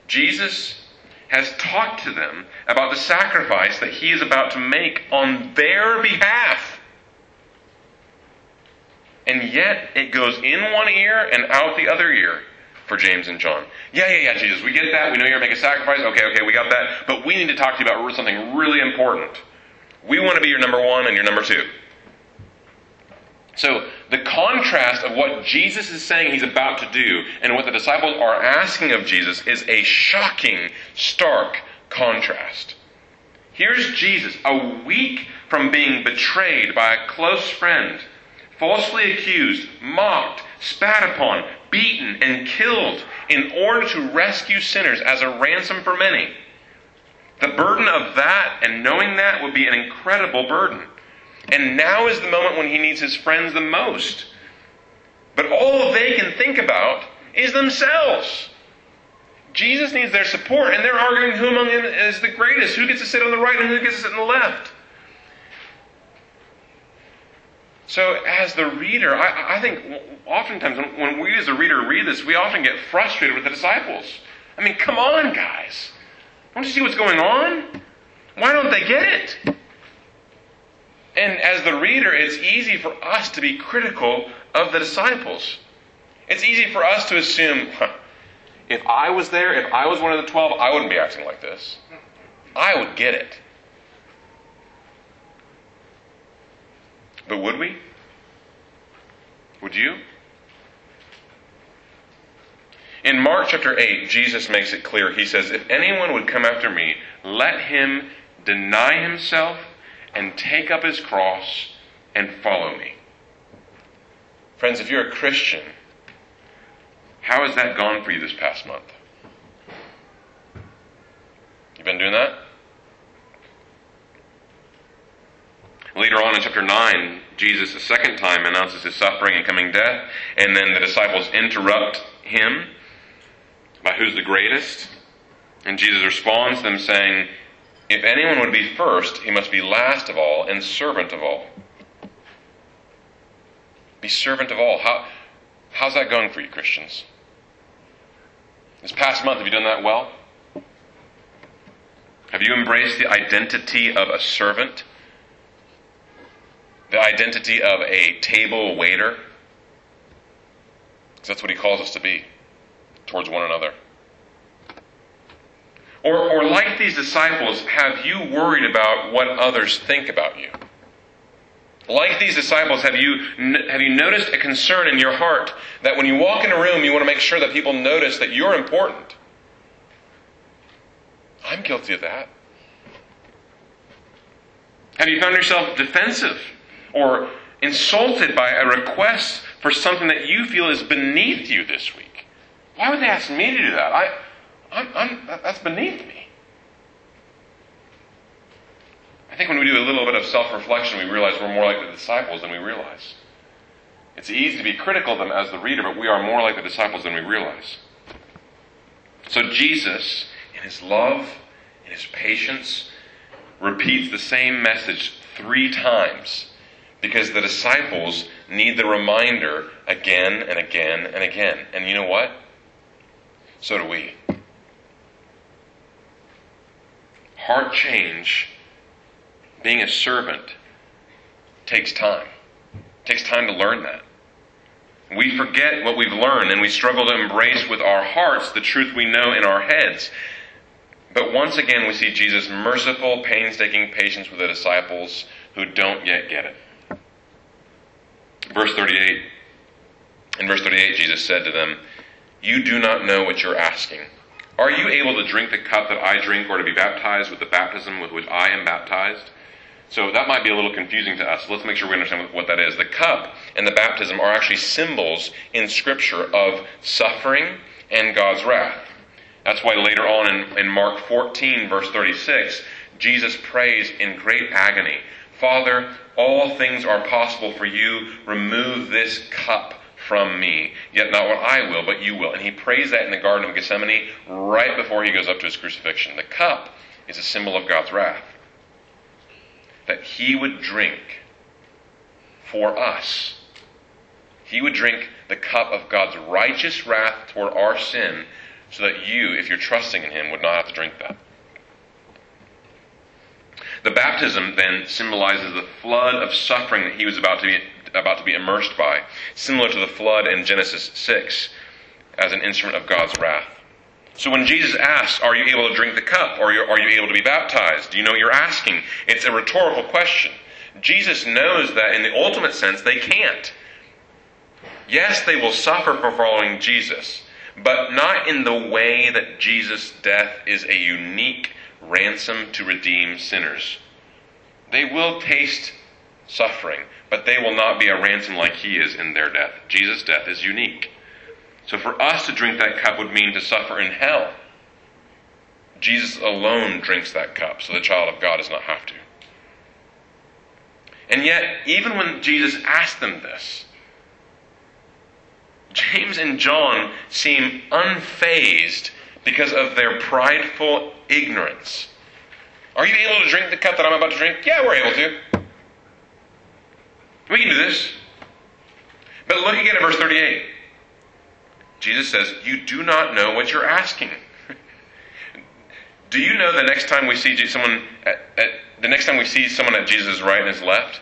[0.06, 0.82] Jesus
[1.28, 6.00] has talked to them about the sacrifice that he is about to make on their
[6.02, 6.78] behalf.
[9.26, 12.42] And yet, it goes in one ear and out the other ear
[12.86, 13.64] for James and John.
[13.92, 15.12] Yeah, yeah, yeah, Jesus, we get that.
[15.12, 16.00] We know you're making a sacrifice.
[16.00, 17.06] Okay, okay, we got that.
[17.06, 19.32] But we need to talk to you about something really important.
[20.08, 21.64] We want to be your number one and your number two.
[23.56, 27.70] So, the contrast of what Jesus is saying he's about to do and what the
[27.70, 31.56] disciples are asking of Jesus is a shocking, stark
[31.88, 32.74] contrast.
[33.52, 37.98] Here's Jesus, a week from being betrayed by a close friend,
[38.58, 45.38] falsely accused, mocked, spat upon, beaten, and killed in order to rescue sinners as a
[45.38, 46.30] ransom for many.
[47.40, 50.82] The burden of that and knowing that would be an incredible burden.
[51.50, 54.26] And now is the moment when he needs his friends the most.
[55.36, 58.48] But all they can think about is themselves.
[59.52, 63.00] Jesus needs their support, and they're arguing who among them is the greatest, who gets
[63.00, 64.72] to sit on the right and who gets to sit on the left.
[67.86, 69.80] So, as the reader, I, I think
[70.26, 74.04] oftentimes when, we as a reader read this, we often get frustrated with the disciples.
[74.58, 75.90] I mean, come on, guys.
[76.54, 77.80] Don't you see what's going on?
[78.36, 79.36] Why don't they get it?
[81.16, 85.58] And as the reader, it's easy for us to be critical of the disciples.
[86.28, 87.92] It's easy for us to assume, huh,
[88.68, 91.24] if I was there, if I was one of the twelve, I wouldn't be acting
[91.24, 91.78] like this.
[92.54, 93.38] I would get it.
[97.28, 97.76] But would we?
[99.62, 99.96] Would you?
[103.04, 105.12] In Mark chapter 8, Jesus makes it clear.
[105.12, 108.10] He says, If anyone would come after me, let him
[108.44, 109.58] deny himself
[110.14, 111.72] and take up his cross
[112.14, 112.94] and follow me.
[114.56, 115.62] Friends, if you're a Christian,
[117.20, 118.84] how has that gone for you this past month?
[121.76, 122.45] You've been doing that?
[125.96, 130.10] Later on in chapter 9, Jesus a second time announces his suffering and coming death,
[130.36, 132.66] and then the disciples interrupt him
[133.82, 134.88] by who's the greatest.
[135.64, 137.28] And Jesus responds to them saying,
[137.88, 141.46] If anyone would be first, he must be last of all and servant of all.
[144.02, 144.78] Be servant of all.
[144.78, 145.06] How,
[145.70, 147.04] how's that going for you, Christians?
[148.82, 150.12] This past month, have you done that well?
[152.32, 154.84] Have you embraced the identity of a servant?
[156.90, 159.18] The identity of a table waiter.
[161.14, 162.24] Because that's what he calls us to be
[163.06, 163.72] towards one another.
[166.04, 170.50] Or, or like these disciples, have you worried about what others think about you?
[171.88, 173.24] Like these disciples, have you,
[173.68, 176.84] have you noticed a concern in your heart that when you walk in a room,
[176.84, 179.16] you want to make sure that people notice that you're important?
[181.44, 182.28] I'm guilty of that.
[184.98, 186.40] Have you found yourself defensive
[186.96, 187.28] or
[187.60, 192.26] insulted by a request for something that you feel is beneath you this week.
[192.76, 193.92] Why would they ask me to do that?
[193.92, 194.14] I,
[194.72, 196.28] I'm, I'm, that's beneath me.
[199.30, 201.64] I think when we do a little bit of self reflection, we realize we're more
[201.64, 203.14] like the disciples than we realize.
[204.16, 206.56] It's easy to be critical of them as the reader, but we are more like
[206.56, 207.76] the disciples than we realize.
[209.28, 210.24] So Jesus,
[210.56, 211.28] in his love,
[211.84, 212.90] in his patience,
[213.60, 216.46] repeats the same message three times
[217.00, 221.66] because the disciples need the reminder again and again and again.
[221.72, 222.30] And you know what?
[223.60, 224.14] So do we.
[227.36, 228.48] Heart change,
[229.62, 230.42] being a servant,
[231.66, 232.26] takes time.
[232.74, 234.02] It takes time to learn that.
[235.16, 238.94] We forget what we've learned and we struggle to embrace with our hearts the truth
[238.96, 240.10] we know in our heads.
[241.14, 246.28] But once again, we see Jesus' merciful, painstaking patience with the disciples who don't yet
[246.28, 246.56] get it.
[248.54, 249.22] Verse 38.
[250.38, 251.78] In verse 38, Jesus said to them,
[252.42, 254.00] You do not know what you're asking.
[254.58, 257.40] Are you able to drink the cup that I drink or to be baptized with
[257.40, 259.30] the baptism with which I am baptized?
[259.88, 261.48] So that might be a little confusing to us.
[261.48, 262.76] Let's make sure we understand what that is.
[262.76, 267.58] The cup and the baptism are actually symbols in Scripture of suffering
[267.90, 268.78] and God's wrath.
[269.44, 272.62] That's why later on in, in Mark 14, verse 36,
[272.98, 274.98] Jesus prays in great agony
[275.40, 278.12] Father, all things are possible for you.
[278.26, 279.74] Remove this cup
[280.08, 280.72] from me.
[280.92, 282.32] Yet not what I will, but you will.
[282.32, 285.46] And he prays that in the Garden of Gethsemane right before he goes up to
[285.46, 286.16] his crucifixion.
[286.16, 286.70] The cup
[287.08, 288.24] is a symbol of God's wrath.
[289.86, 291.00] That he would drink
[292.50, 293.34] for us.
[294.44, 298.24] He would drink the cup of God's righteous wrath toward our sin
[298.70, 301.16] so that you, if you're trusting in him, would not have to drink that.
[303.86, 307.60] The baptism then symbolizes the flood of suffering that he was about to be,
[307.94, 309.02] about to be immersed by,
[309.36, 311.50] similar to the flood in Genesis 6
[312.18, 313.46] as an instrument of God's wrath.
[314.14, 316.40] So when Jesus asks, Are you able to drink the cup?
[316.40, 317.92] Or are you able to be baptized?
[317.92, 318.82] Do you know what you're asking?
[319.06, 320.32] It's a rhetorical question.
[320.80, 323.52] Jesus knows that in the ultimate sense, they can't.
[324.88, 327.22] Yes, they will suffer for following Jesus,
[327.62, 331.50] but not in the way that Jesus' death is a unique
[331.88, 333.78] ransom to redeem sinners.
[334.72, 335.72] They will taste
[336.26, 336.80] suffering,
[337.10, 339.52] but they will not be a ransom like he is in their death.
[339.68, 340.90] Jesus' death is unique.
[341.66, 344.32] So for us to drink that cup would mean to suffer in hell.
[345.80, 348.94] Jesus alone drinks that cup, so the child of God does not have to.
[351.08, 353.64] And yet, even when Jesus asked them this,
[355.72, 358.90] James and John seem unfazed
[359.26, 361.88] because of their prideful ignorance.
[362.76, 364.46] Are you able to drink the cup that I'm about to drink?
[364.46, 365.42] Yeah, we're able to.
[367.28, 367.90] We can do this.
[369.26, 370.46] But look again at verse 38.
[371.80, 374.10] Jesus says, You do not know what you're asking.
[376.10, 378.48] do you know the next time we see someone at, at,
[378.80, 381.00] the next time we see someone at Jesus' right and his left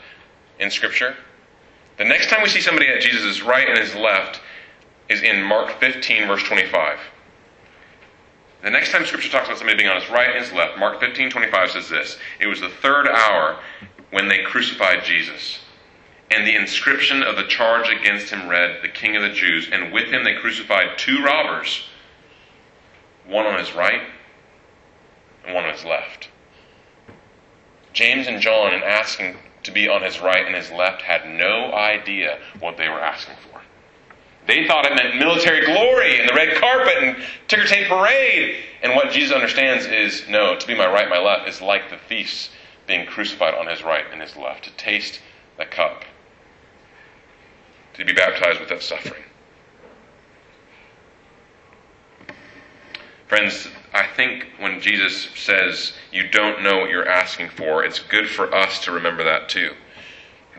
[0.58, 1.14] in Scripture?
[1.98, 4.40] The next time we see somebody at Jesus' right and his left
[5.10, 6.98] is in Mark 15, verse 25.
[8.64, 10.98] The next time Scripture talks about somebody being on his right and his left, Mark
[10.98, 13.58] 15, 25 says this It was the third hour
[14.10, 15.58] when they crucified Jesus.
[16.30, 19.68] And the inscription of the charge against him read, The King of the Jews.
[19.70, 21.84] And with him they crucified two robbers,
[23.26, 24.00] one on his right
[25.44, 26.30] and one on his left.
[27.92, 31.70] James and John, in asking to be on his right and his left, had no
[31.74, 33.60] idea what they were asking for.
[34.46, 37.16] They thought it meant military glory and the red carpet and
[37.48, 38.56] ticker tape parade.
[38.82, 41.96] And what Jesus understands is no, to be my right, my left is like the
[42.08, 42.50] thief's
[42.86, 45.20] being crucified on his right and his left, to taste
[45.56, 46.04] the cup,
[47.94, 49.22] to be baptized with that suffering.
[53.26, 58.28] Friends, I think when Jesus says you don't know what you're asking for, it's good
[58.28, 59.72] for us to remember that too.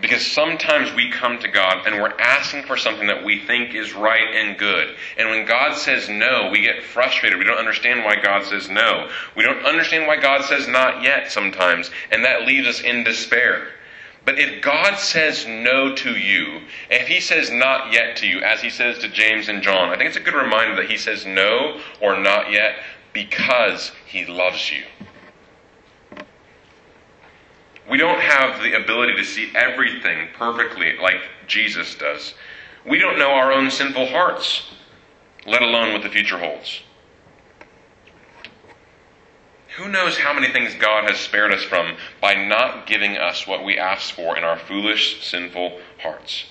[0.01, 3.93] Because sometimes we come to God and we're asking for something that we think is
[3.93, 4.95] right and good.
[5.17, 7.39] And when God says no, we get frustrated.
[7.39, 9.09] We don't understand why God says no.
[9.35, 11.89] We don't understand why God says not yet sometimes.
[12.11, 13.69] And that leaves us in despair.
[14.25, 18.61] But if God says no to you, if He says not yet to you, as
[18.61, 21.25] He says to James and John, I think it's a good reminder that He says
[21.25, 22.75] no or not yet
[23.13, 24.83] because He loves you.
[27.89, 32.33] We don't have the ability to see everything perfectly like Jesus does.
[32.85, 34.71] We don't know our own sinful hearts,
[35.45, 36.81] let alone what the future holds.
[39.77, 43.65] Who knows how many things God has spared us from by not giving us what
[43.65, 46.45] we ask for in our foolish, sinful hearts?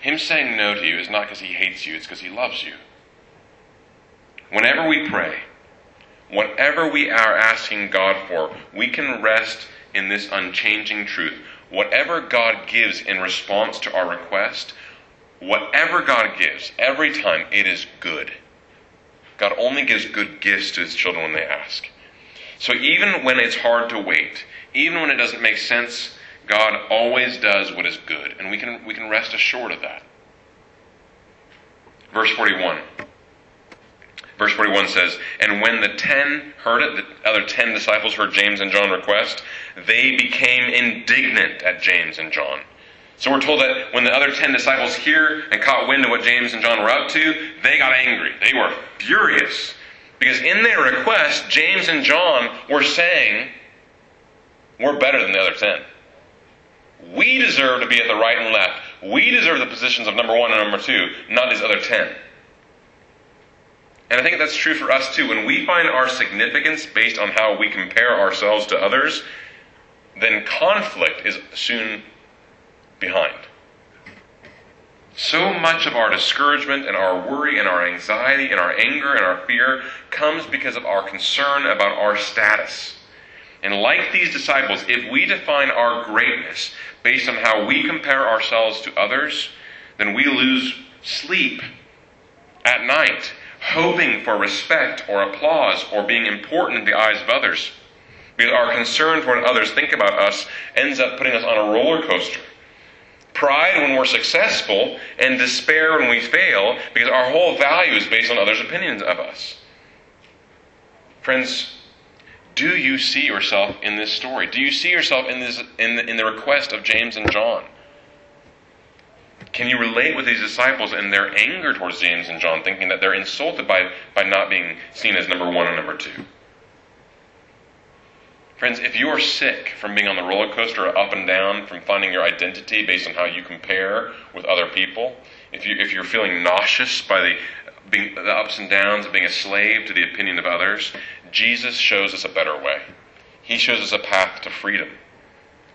[0.00, 2.62] Him saying no to you is not because he hates you, it's because he loves
[2.62, 2.74] you.
[4.52, 5.40] Whenever we pray,
[6.30, 9.66] whatever we are asking God for, we can rest
[9.96, 11.38] in this unchanging truth.
[11.70, 14.74] Whatever God gives in response to our request,
[15.40, 18.32] whatever God gives, every time, it is good.
[19.38, 21.88] God only gives good gifts to his children when they ask.
[22.58, 26.10] So even when it's hard to wait, even when it doesn't make sense,
[26.46, 30.02] God always does what is good, and we can we can rest assured of that.
[32.12, 32.80] Verse 41.
[34.38, 38.60] Verse 41 says, And when the ten heard it, the other ten disciples heard James
[38.60, 39.42] and John request,
[39.86, 42.60] they became indignant at James and John.
[43.18, 46.22] So we're told that when the other ten disciples hear and caught wind of what
[46.22, 48.32] James and John were up to, they got angry.
[48.42, 49.74] They were furious.
[50.18, 53.48] Because in their request, James and John were saying,
[54.78, 55.80] We're better than the other ten.
[57.14, 58.82] We deserve to be at the right and left.
[59.02, 62.14] We deserve the positions of number one and number two, not these other ten.
[64.10, 65.28] And I think that's true for us too.
[65.28, 69.22] When we find our significance based on how we compare ourselves to others,
[70.20, 72.02] then conflict is soon
[73.00, 73.34] behind.
[75.16, 79.24] So much of our discouragement and our worry and our anxiety and our anger and
[79.24, 82.96] our fear comes because of our concern about our status.
[83.62, 86.70] And like these disciples, if we define our greatness
[87.02, 89.48] based on how we compare ourselves to others,
[89.96, 91.62] then we lose sleep
[92.64, 97.70] at night hoping for respect or applause or being important in the eyes of others.
[98.36, 101.72] Because our concern for what others think about us ends up putting us on a
[101.72, 102.40] roller coaster.
[103.32, 108.30] Pride when we're successful, and despair when we fail, because our whole value is based
[108.30, 109.58] on others' opinions of us.
[111.20, 111.76] Friends,
[112.54, 114.46] do you see yourself in this story?
[114.46, 117.64] Do you see yourself in, this, in, the, in the request of James and John?
[119.52, 123.00] Can you relate with these disciples and their anger towards James and John, thinking that
[123.00, 126.24] they're insulted by, by not being seen as number one and number two?
[128.58, 131.82] Friends, if you are sick from being on the roller coaster up and down, from
[131.82, 135.14] finding your identity based on how you compare with other people,
[135.52, 137.36] if, you, if you're feeling nauseous by the,
[137.90, 140.92] being, the ups and downs of being a slave to the opinion of others,
[141.30, 142.80] Jesus shows us a better way.
[143.42, 144.88] He shows us a path to freedom,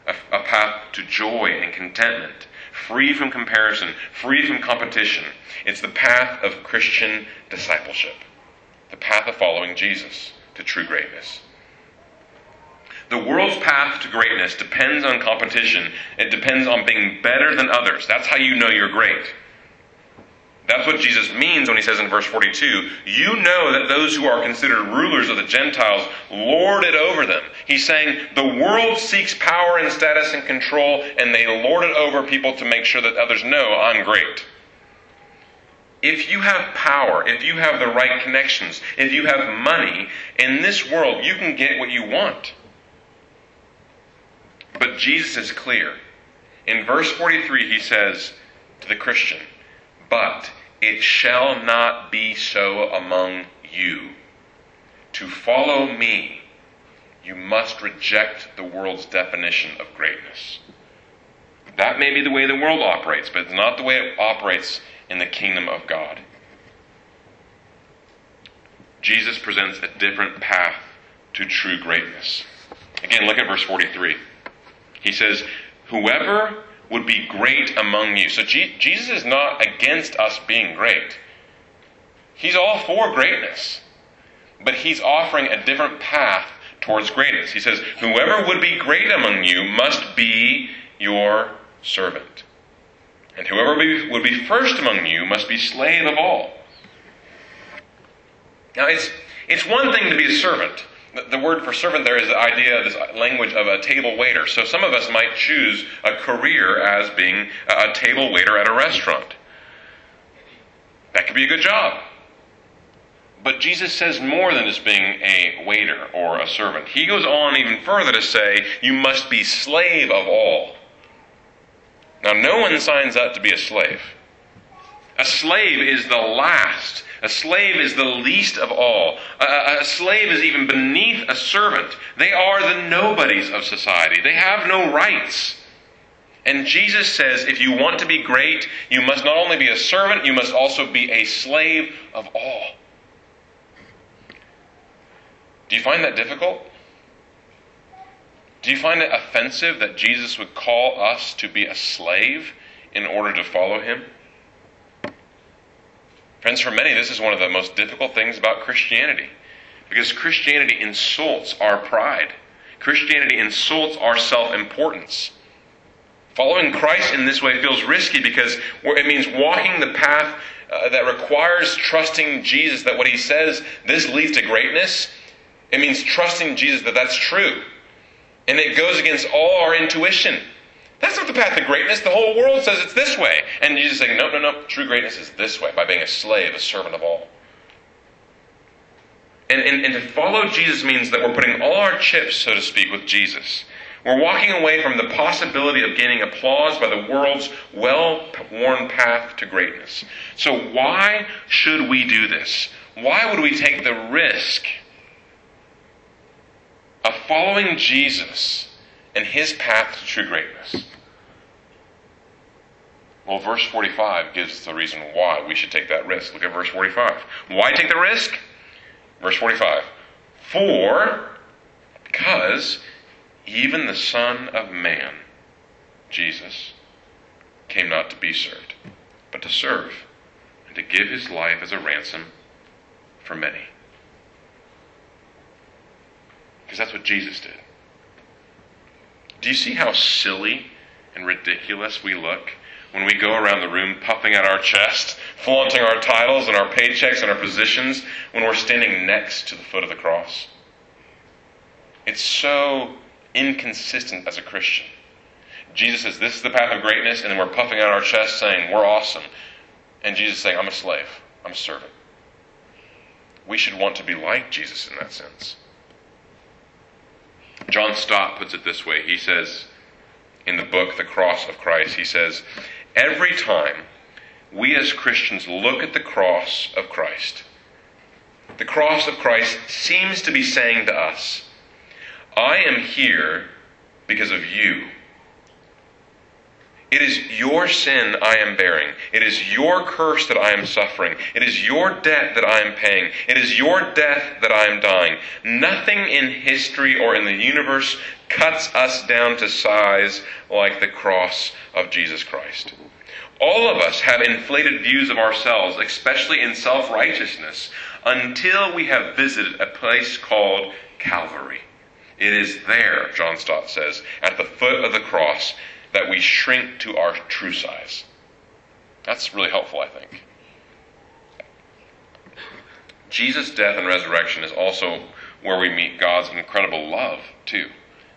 [0.08, 2.48] a, a path to joy and contentment
[2.88, 3.90] free from comparison,
[4.22, 5.26] free from competition.
[5.66, 8.16] It's the path of Christian discipleship,
[8.90, 11.42] the path of following Jesus to true greatness.
[13.10, 15.92] The world's path to greatness depends on competition.
[16.18, 18.08] It depends on being better than others.
[18.08, 19.26] That's how you know you're great.
[20.68, 24.26] That's what Jesus means when he says in verse 42, You know that those who
[24.26, 27.42] are considered rulers of the Gentiles lord it over them.
[27.66, 32.24] He's saying the world seeks power and status and control, and they lord it over
[32.24, 34.46] people to make sure that others know I'm great.
[36.02, 40.08] If you have power, if you have the right connections, if you have money,
[40.40, 42.54] in this world you can get what you want.
[44.80, 45.96] But Jesus is clear.
[46.66, 48.34] In verse 43, he says
[48.82, 49.40] to the Christian,
[50.12, 50.52] But
[50.82, 54.10] it shall not be so among you.
[55.14, 56.42] To follow me,
[57.24, 60.60] you must reject the world's definition of greatness.
[61.78, 64.82] That may be the way the world operates, but it's not the way it operates
[65.10, 66.20] in the kingdom of God.
[69.02, 70.76] Jesus presents a different path
[71.34, 72.44] to true greatness.
[73.02, 74.18] Again, look at verse 43.
[75.02, 75.44] He says,
[75.88, 78.30] Whoever would be great among you.
[78.30, 81.18] So G- Jesus is not against us being great.
[82.36, 83.82] He's all for greatness.
[84.64, 86.48] But he's offering a different path
[86.82, 87.52] towards greatness.
[87.52, 90.70] He says, Whoever would be great among you must be
[91.00, 92.44] your servant.
[93.38, 93.76] And whoever
[94.12, 96.52] would be first among you must be slave of all.
[98.76, 99.10] Now, it's,
[99.48, 100.86] it's one thing to be a servant.
[101.14, 104.48] The word for servant there is the idea, of this language of a table waiter.
[104.48, 108.74] So some of us might choose a career as being a table waiter at a
[108.74, 109.36] restaurant.
[111.14, 112.02] That could be a good job.
[113.44, 116.88] But Jesus says more than just being a waiter or a servant.
[116.88, 120.76] He goes on even further to say, You must be slave of all.
[122.24, 124.00] Now, no one signs up to be a slave.
[125.18, 129.20] A slave is the last a slave is the least of all.
[129.40, 131.96] A, a, slave is even beneath a servant.
[132.18, 134.22] They are the nobodies of society.
[134.22, 135.56] They have no rights.
[136.46, 139.78] And Jesus says if you want to be great, you must not only be a
[139.78, 142.72] servant, you must also be a slave of all.
[145.70, 146.64] Do you find that difficult?
[148.64, 152.52] Do you find it offensive that Jesus would call us to be a slave
[152.94, 154.04] in order to follow him?
[156.42, 159.30] Friends, for many, this is one of the most difficult things about Christianity.
[159.90, 162.34] Because Christianity insults our pride,
[162.80, 165.32] Christianity insults our self importance.
[166.36, 171.02] Following Christ in this way feels risky because it means walking the path uh, that
[171.02, 175.10] requires trusting Jesus that what he says, this leads to greatness.
[175.72, 177.62] It means trusting Jesus that that's true.
[178.48, 180.40] And it goes against all our intuition.
[181.02, 182.02] That's not the path to greatness.
[182.02, 183.42] The whole world says it's this way.
[183.62, 184.64] And Jesus is saying, no, no, no.
[184.64, 187.28] True greatness is this way, by being a slave, a servant of all.
[189.50, 192.62] And, and, and to follow Jesus means that we're putting all our chips, so to
[192.62, 193.66] speak, with Jesus.
[194.06, 199.36] We're walking away from the possibility of gaining applause by the world's well worn path
[199.38, 200.06] to greatness.
[200.36, 202.70] So, why should we do this?
[202.96, 204.66] Why would we take the risk
[207.06, 208.70] of following Jesus
[209.16, 210.86] and his path to true greatness?
[213.28, 216.34] Well, verse 45 gives the reason why we should take that risk.
[216.34, 217.22] Look at verse 45.
[217.50, 218.38] Why take the risk?
[219.22, 219.84] Verse 45.
[220.52, 221.30] For,
[222.04, 222.80] because
[223.46, 225.14] even the Son of Man,
[226.10, 226.74] Jesus,
[227.68, 228.74] came not to be served,
[229.32, 229.94] but to serve,
[230.68, 232.26] and to give his life as a ransom
[233.24, 233.62] for many.
[236.66, 237.60] Because that's what Jesus did.
[239.42, 240.68] Do you see how silly
[241.16, 242.52] and ridiculous we look
[242.92, 246.70] when we go around the room puffing out our chest, flaunting our titles and our
[246.72, 250.48] paychecks and our positions when we're standing next to the foot of the cross?
[252.06, 252.96] It's so
[253.34, 254.88] inconsistent as a Christian.
[255.74, 258.40] Jesus says, This is the path of greatness, and then we're puffing out our chest
[258.40, 259.24] saying, We're awesome.
[260.04, 261.08] And Jesus saying, I'm a slave,
[261.46, 261.92] I'm a servant.
[263.48, 265.56] We should want to be like Jesus in that sense.
[267.70, 269.04] John Stott puts it this way.
[269.04, 269.66] He says
[270.46, 272.42] in the book, The Cross of Christ, he says,
[272.96, 273.84] Every time
[274.52, 277.44] we as Christians look at the cross of Christ,
[278.58, 281.46] the cross of Christ seems to be saying to us,
[282.36, 283.46] I am here
[284.08, 284.88] because of you.
[286.92, 288.94] It is your sin I am bearing.
[289.14, 291.16] It is your curse that I am suffering.
[291.34, 293.12] It is your debt that I am paying.
[293.30, 295.18] It is your death that I am dying.
[295.46, 297.96] Nothing in history or in the universe
[298.28, 302.74] cuts us down to size like the cross of Jesus Christ.
[303.40, 307.72] All of us have inflated views of ourselves, especially in self righteousness,
[308.06, 311.62] until we have visited a place called Calvary.
[312.20, 315.56] It is there, John Stott says, at the foot of the cross
[315.94, 318.06] that we shrink to our true size.
[319.04, 320.24] That's really helpful, I think.
[323.10, 325.04] Jesus' death and resurrection is also
[325.44, 327.68] where we meet God's incredible love, too.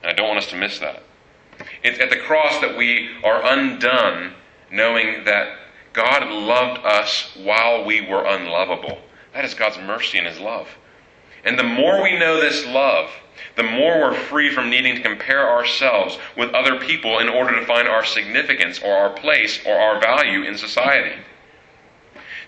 [0.02, 1.02] And I don't want us to miss that.
[1.82, 4.34] It's at the cross that we are undone,
[4.70, 5.56] knowing that
[5.92, 8.98] God loved us while we were unlovable.
[9.32, 10.68] That is God's mercy and His love.
[11.44, 13.10] And the more we know this love,
[13.56, 17.66] the more we're free from needing to compare ourselves with other people in order to
[17.66, 21.16] find our significance or our place or our value in society.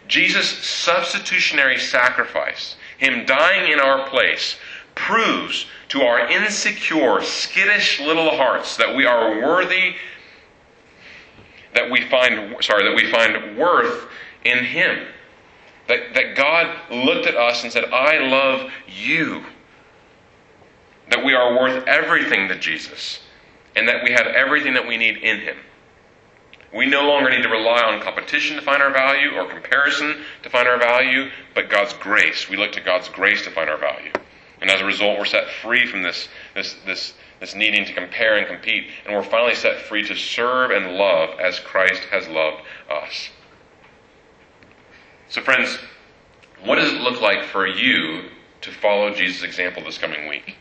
[0.09, 4.57] Jesus' substitutionary sacrifice, Him dying in our place,
[4.95, 9.95] proves to our insecure, skittish little hearts that we are worthy,
[11.74, 14.09] that we find, sorry, that we find worth
[14.45, 15.07] in Him.
[15.89, 19.45] That, that God looked at us and said, I love you.
[21.11, 23.21] That we are worth everything to Jesus.
[23.75, 25.57] And that we have everything that we need in Him.
[26.75, 30.51] We no longer need to rely on competition to find our value or comparison to
[30.51, 32.49] find our value, but God's grace.
[32.49, 34.13] We look to God's grace to find our value.
[34.61, 38.37] And as a result, we're set free from this, this, this, this needing to compare
[38.37, 42.63] and compete, and we're finally set free to serve and love as Christ has loved
[42.91, 43.31] us.
[45.29, 45.79] So, friends,
[46.65, 48.31] what does it look like for you
[48.63, 50.57] to follow Jesus' example this coming week?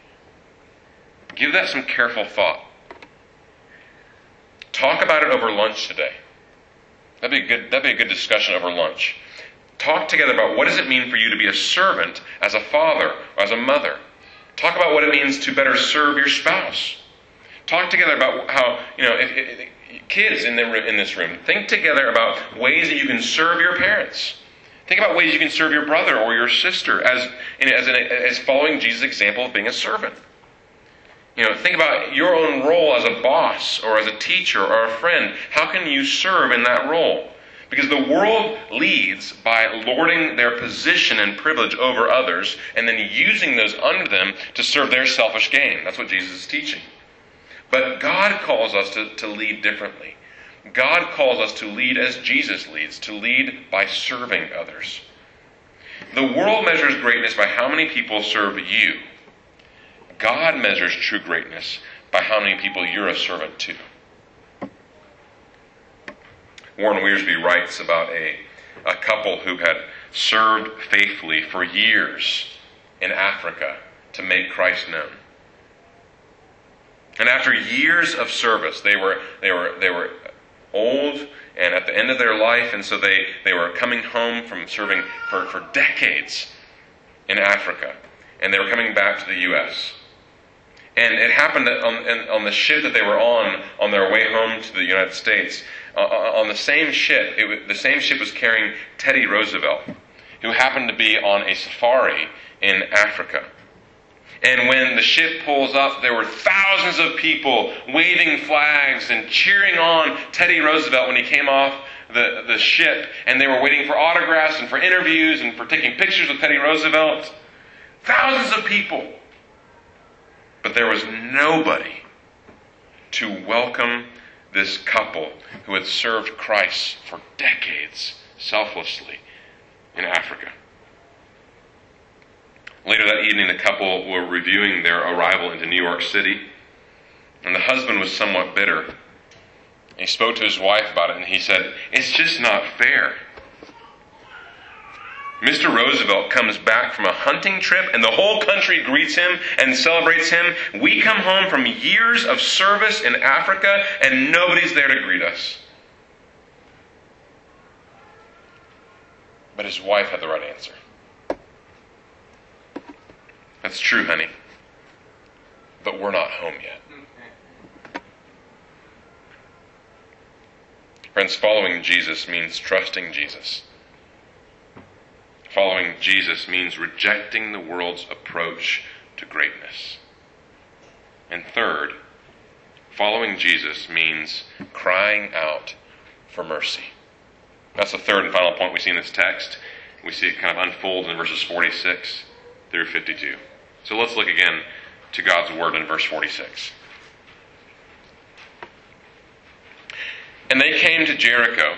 [1.36, 2.62] Give that some careful thought.
[4.72, 6.14] Talk about it over lunch today.
[7.22, 9.16] That'd be a good, that'd be a good discussion over lunch.
[9.78, 12.60] Talk together about what does it mean for you to be a servant as a
[12.60, 14.00] father or as a mother.
[14.56, 16.98] Talk about what it means to better serve your spouse.
[17.68, 19.70] Talk together about how, you know, if, if,
[20.08, 23.76] kids in, the, in this room, think together about ways that you can serve your
[23.78, 24.36] parents.
[24.88, 27.28] Think about ways you can serve your brother or your sister as,
[27.60, 30.14] as, an, as following Jesus' example of being a servant.
[31.36, 34.86] You know, think about your own role as a boss or as a teacher or
[34.86, 35.36] a friend.
[35.52, 37.30] How can you serve in that role?
[37.70, 43.58] Because the world leads by lording their position and privilege over others and then using
[43.58, 45.84] those under them to serve their selfish gain.
[45.84, 46.82] That's what Jesus is teaching.
[47.70, 50.16] But God calls us to, to lead differently.
[50.74, 55.02] God calls us to lead as Jesus leads, to lead by serving others.
[56.14, 59.00] The world measures greatness by how many people serve you.
[60.20, 61.80] God measures true greatness
[62.12, 63.76] by how many people you're a servant to.
[66.78, 68.38] Warren Wiersbe writes about a,
[68.86, 69.78] a couple who had
[70.12, 72.48] served faithfully for years
[73.02, 73.78] in Africa
[74.14, 75.12] to make Christ known.
[77.18, 80.10] And after years of service, they were, they were, they were
[80.74, 84.46] old and at the end of their life, and so they, they were coming home
[84.46, 86.48] from serving for, for decades
[87.30, 87.96] in Africa,
[88.42, 89.94] and they were coming back to the U.S.
[90.98, 94.62] And it happened on, on the ship that they were on, on their way home
[94.62, 95.62] to the United States,
[95.96, 97.38] uh, uh, on the same ship,
[97.68, 99.82] the same ship was carrying Teddy Roosevelt,
[100.42, 102.28] who happened to be on a safari
[102.62, 103.46] in Africa.
[104.44, 109.78] And when the ship pulls up, there were thousands of people waving flags and cheering
[109.78, 111.74] on Teddy Roosevelt when he came off
[112.14, 113.10] the, the ship.
[113.26, 116.58] And they were waiting for autographs and for interviews and for taking pictures with Teddy
[116.58, 117.34] Roosevelt.
[118.04, 119.15] Thousands of people.
[120.66, 122.02] But there was nobody
[123.12, 124.08] to welcome
[124.52, 125.32] this couple
[125.68, 129.20] who had served Christ for decades selflessly
[129.96, 130.52] in Africa.
[132.84, 136.42] Later that evening, the couple were reviewing their arrival into New York City,
[137.44, 138.96] and the husband was somewhat bitter.
[139.98, 143.14] He spoke to his wife about it, and he said, It's just not fair.
[145.46, 145.72] Mr.
[145.72, 150.28] Roosevelt comes back from a hunting trip, and the whole country greets him and celebrates
[150.28, 150.56] him.
[150.82, 155.60] We come home from years of service in Africa, and nobody's there to greet us.
[159.56, 160.74] But his wife had the right answer.
[163.62, 164.30] That's true, honey.
[165.84, 166.82] But we're not home yet.
[171.14, 173.62] Friends, following Jesus means trusting Jesus.
[175.56, 178.84] Following Jesus means rejecting the world's approach
[179.16, 180.00] to greatness.
[181.32, 181.92] And third,
[182.98, 184.44] following Jesus means
[184.74, 185.74] crying out
[186.28, 186.84] for mercy.
[187.74, 189.58] That's the third and final point we see in this text.
[190.04, 192.24] We see it kind of unfold in verses 46
[192.70, 193.38] through 52.
[193.86, 194.60] So let's look again
[195.14, 196.72] to God's word in verse 46.
[200.52, 201.78] And they came to Jericho,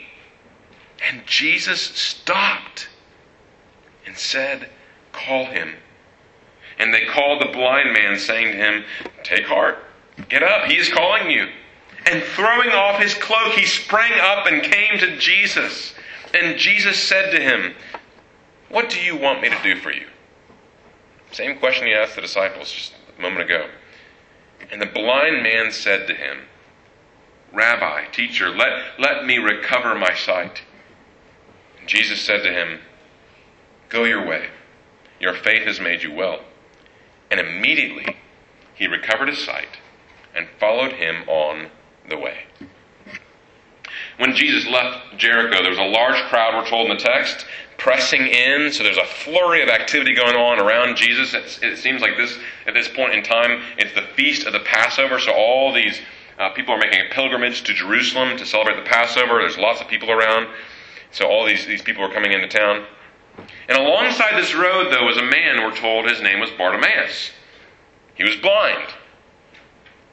[1.09, 2.89] And Jesus stopped
[4.05, 4.69] and said,
[5.11, 5.75] Call him.
[6.79, 8.83] And they called the blind man, saying to him,
[9.23, 9.79] Take heart,
[10.29, 11.47] get up, he is calling you.
[12.05, 15.93] And throwing off his cloak, he sprang up and came to Jesus.
[16.33, 17.75] And Jesus said to him,
[18.69, 20.07] What do you want me to do for you?
[21.31, 23.67] Same question he asked the disciples just a moment ago.
[24.71, 26.39] And the blind man said to him,
[27.53, 30.61] Rabbi, teacher, let, let me recover my sight.
[31.87, 32.79] Jesus said to him,
[33.89, 34.47] Go your way.
[35.19, 36.41] Your faith has made you well.
[37.29, 38.17] And immediately
[38.73, 39.79] he recovered his sight
[40.35, 41.69] and followed him on
[42.09, 42.45] the way.
[44.17, 47.45] When Jesus left Jericho, there was a large crowd, we're told in the text,
[47.77, 48.71] pressing in.
[48.71, 51.33] So there's a flurry of activity going on around Jesus.
[51.33, 54.59] It's, it seems like this, at this point in time, it's the feast of the
[54.59, 55.19] Passover.
[55.19, 55.99] So all these
[56.37, 59.39] uh, people are making a pilgrimage to Jerusalem to celebrate the Passover.
[59.39, 60.47] There's lots of people around.
[61.11, 62.85] So all these, these people are coming into town.
[63.67, 67.31] And alongside this road, though, was a man, we're told his name was Bartimaeus.
[68.15, 68.93] He was blind.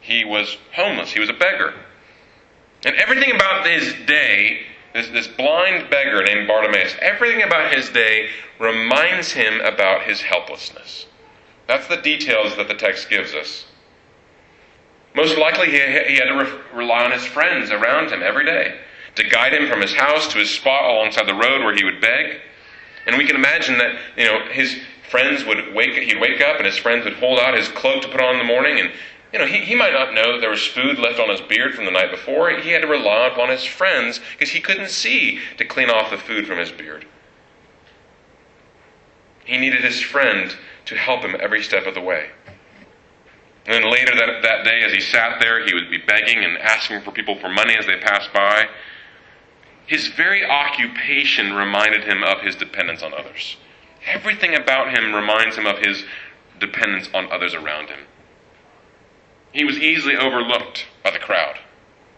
[0.00, 1.12] He was homeless.
[1.12, 1.74] He was a beggar.
[2.84, 4.60] And everything about his day,
[4.92, 8.28] this, this blind beggar named Bartimaeus, everything about his day
[8.58, 11.06] reminds him about his helplessness.
[11.66, 13.66] That's the details that the text gives us.
[15.14, 18.78] Most likely, he, he had to re- rely on his friends around him every day
[19.18, 22.00] to guide him from his house to his spot alongside the road where he would
[22.00, 22.40] beg.
[23.06, 24.76] And we can imagine that, you know, his
[25.10, 28.08] friends would wake, he'd wake up and his friends would hold out his cloak to
[28.08, 28.90] put on in the morning and
[29.32, 31.74] you know, he, he might not know that there was food left on his beard
[31.74, 32.50] from the night before.
[32.50, 36.16] He had to rely upon his friends because he couldn't see to clean off the
[36.16, 37.06] food from his beard.
[39.44, 40.56] He needed his friend
[40.86, 42.30] to help him every step of the way.
[43.66, 46.56] And then later that, that day, as he sat there, he would be begging and
[46.56, 48.66] asking for people for money as they passed by.
[49.88, 53.56] His very occupation reminded him of his dependence on others.
[54.06, 56.04] Everything about him reminds him of his
[56.60, 58.00] dependence on others around him.
[59.50, 61.58] He was easily overlooked by the crowd.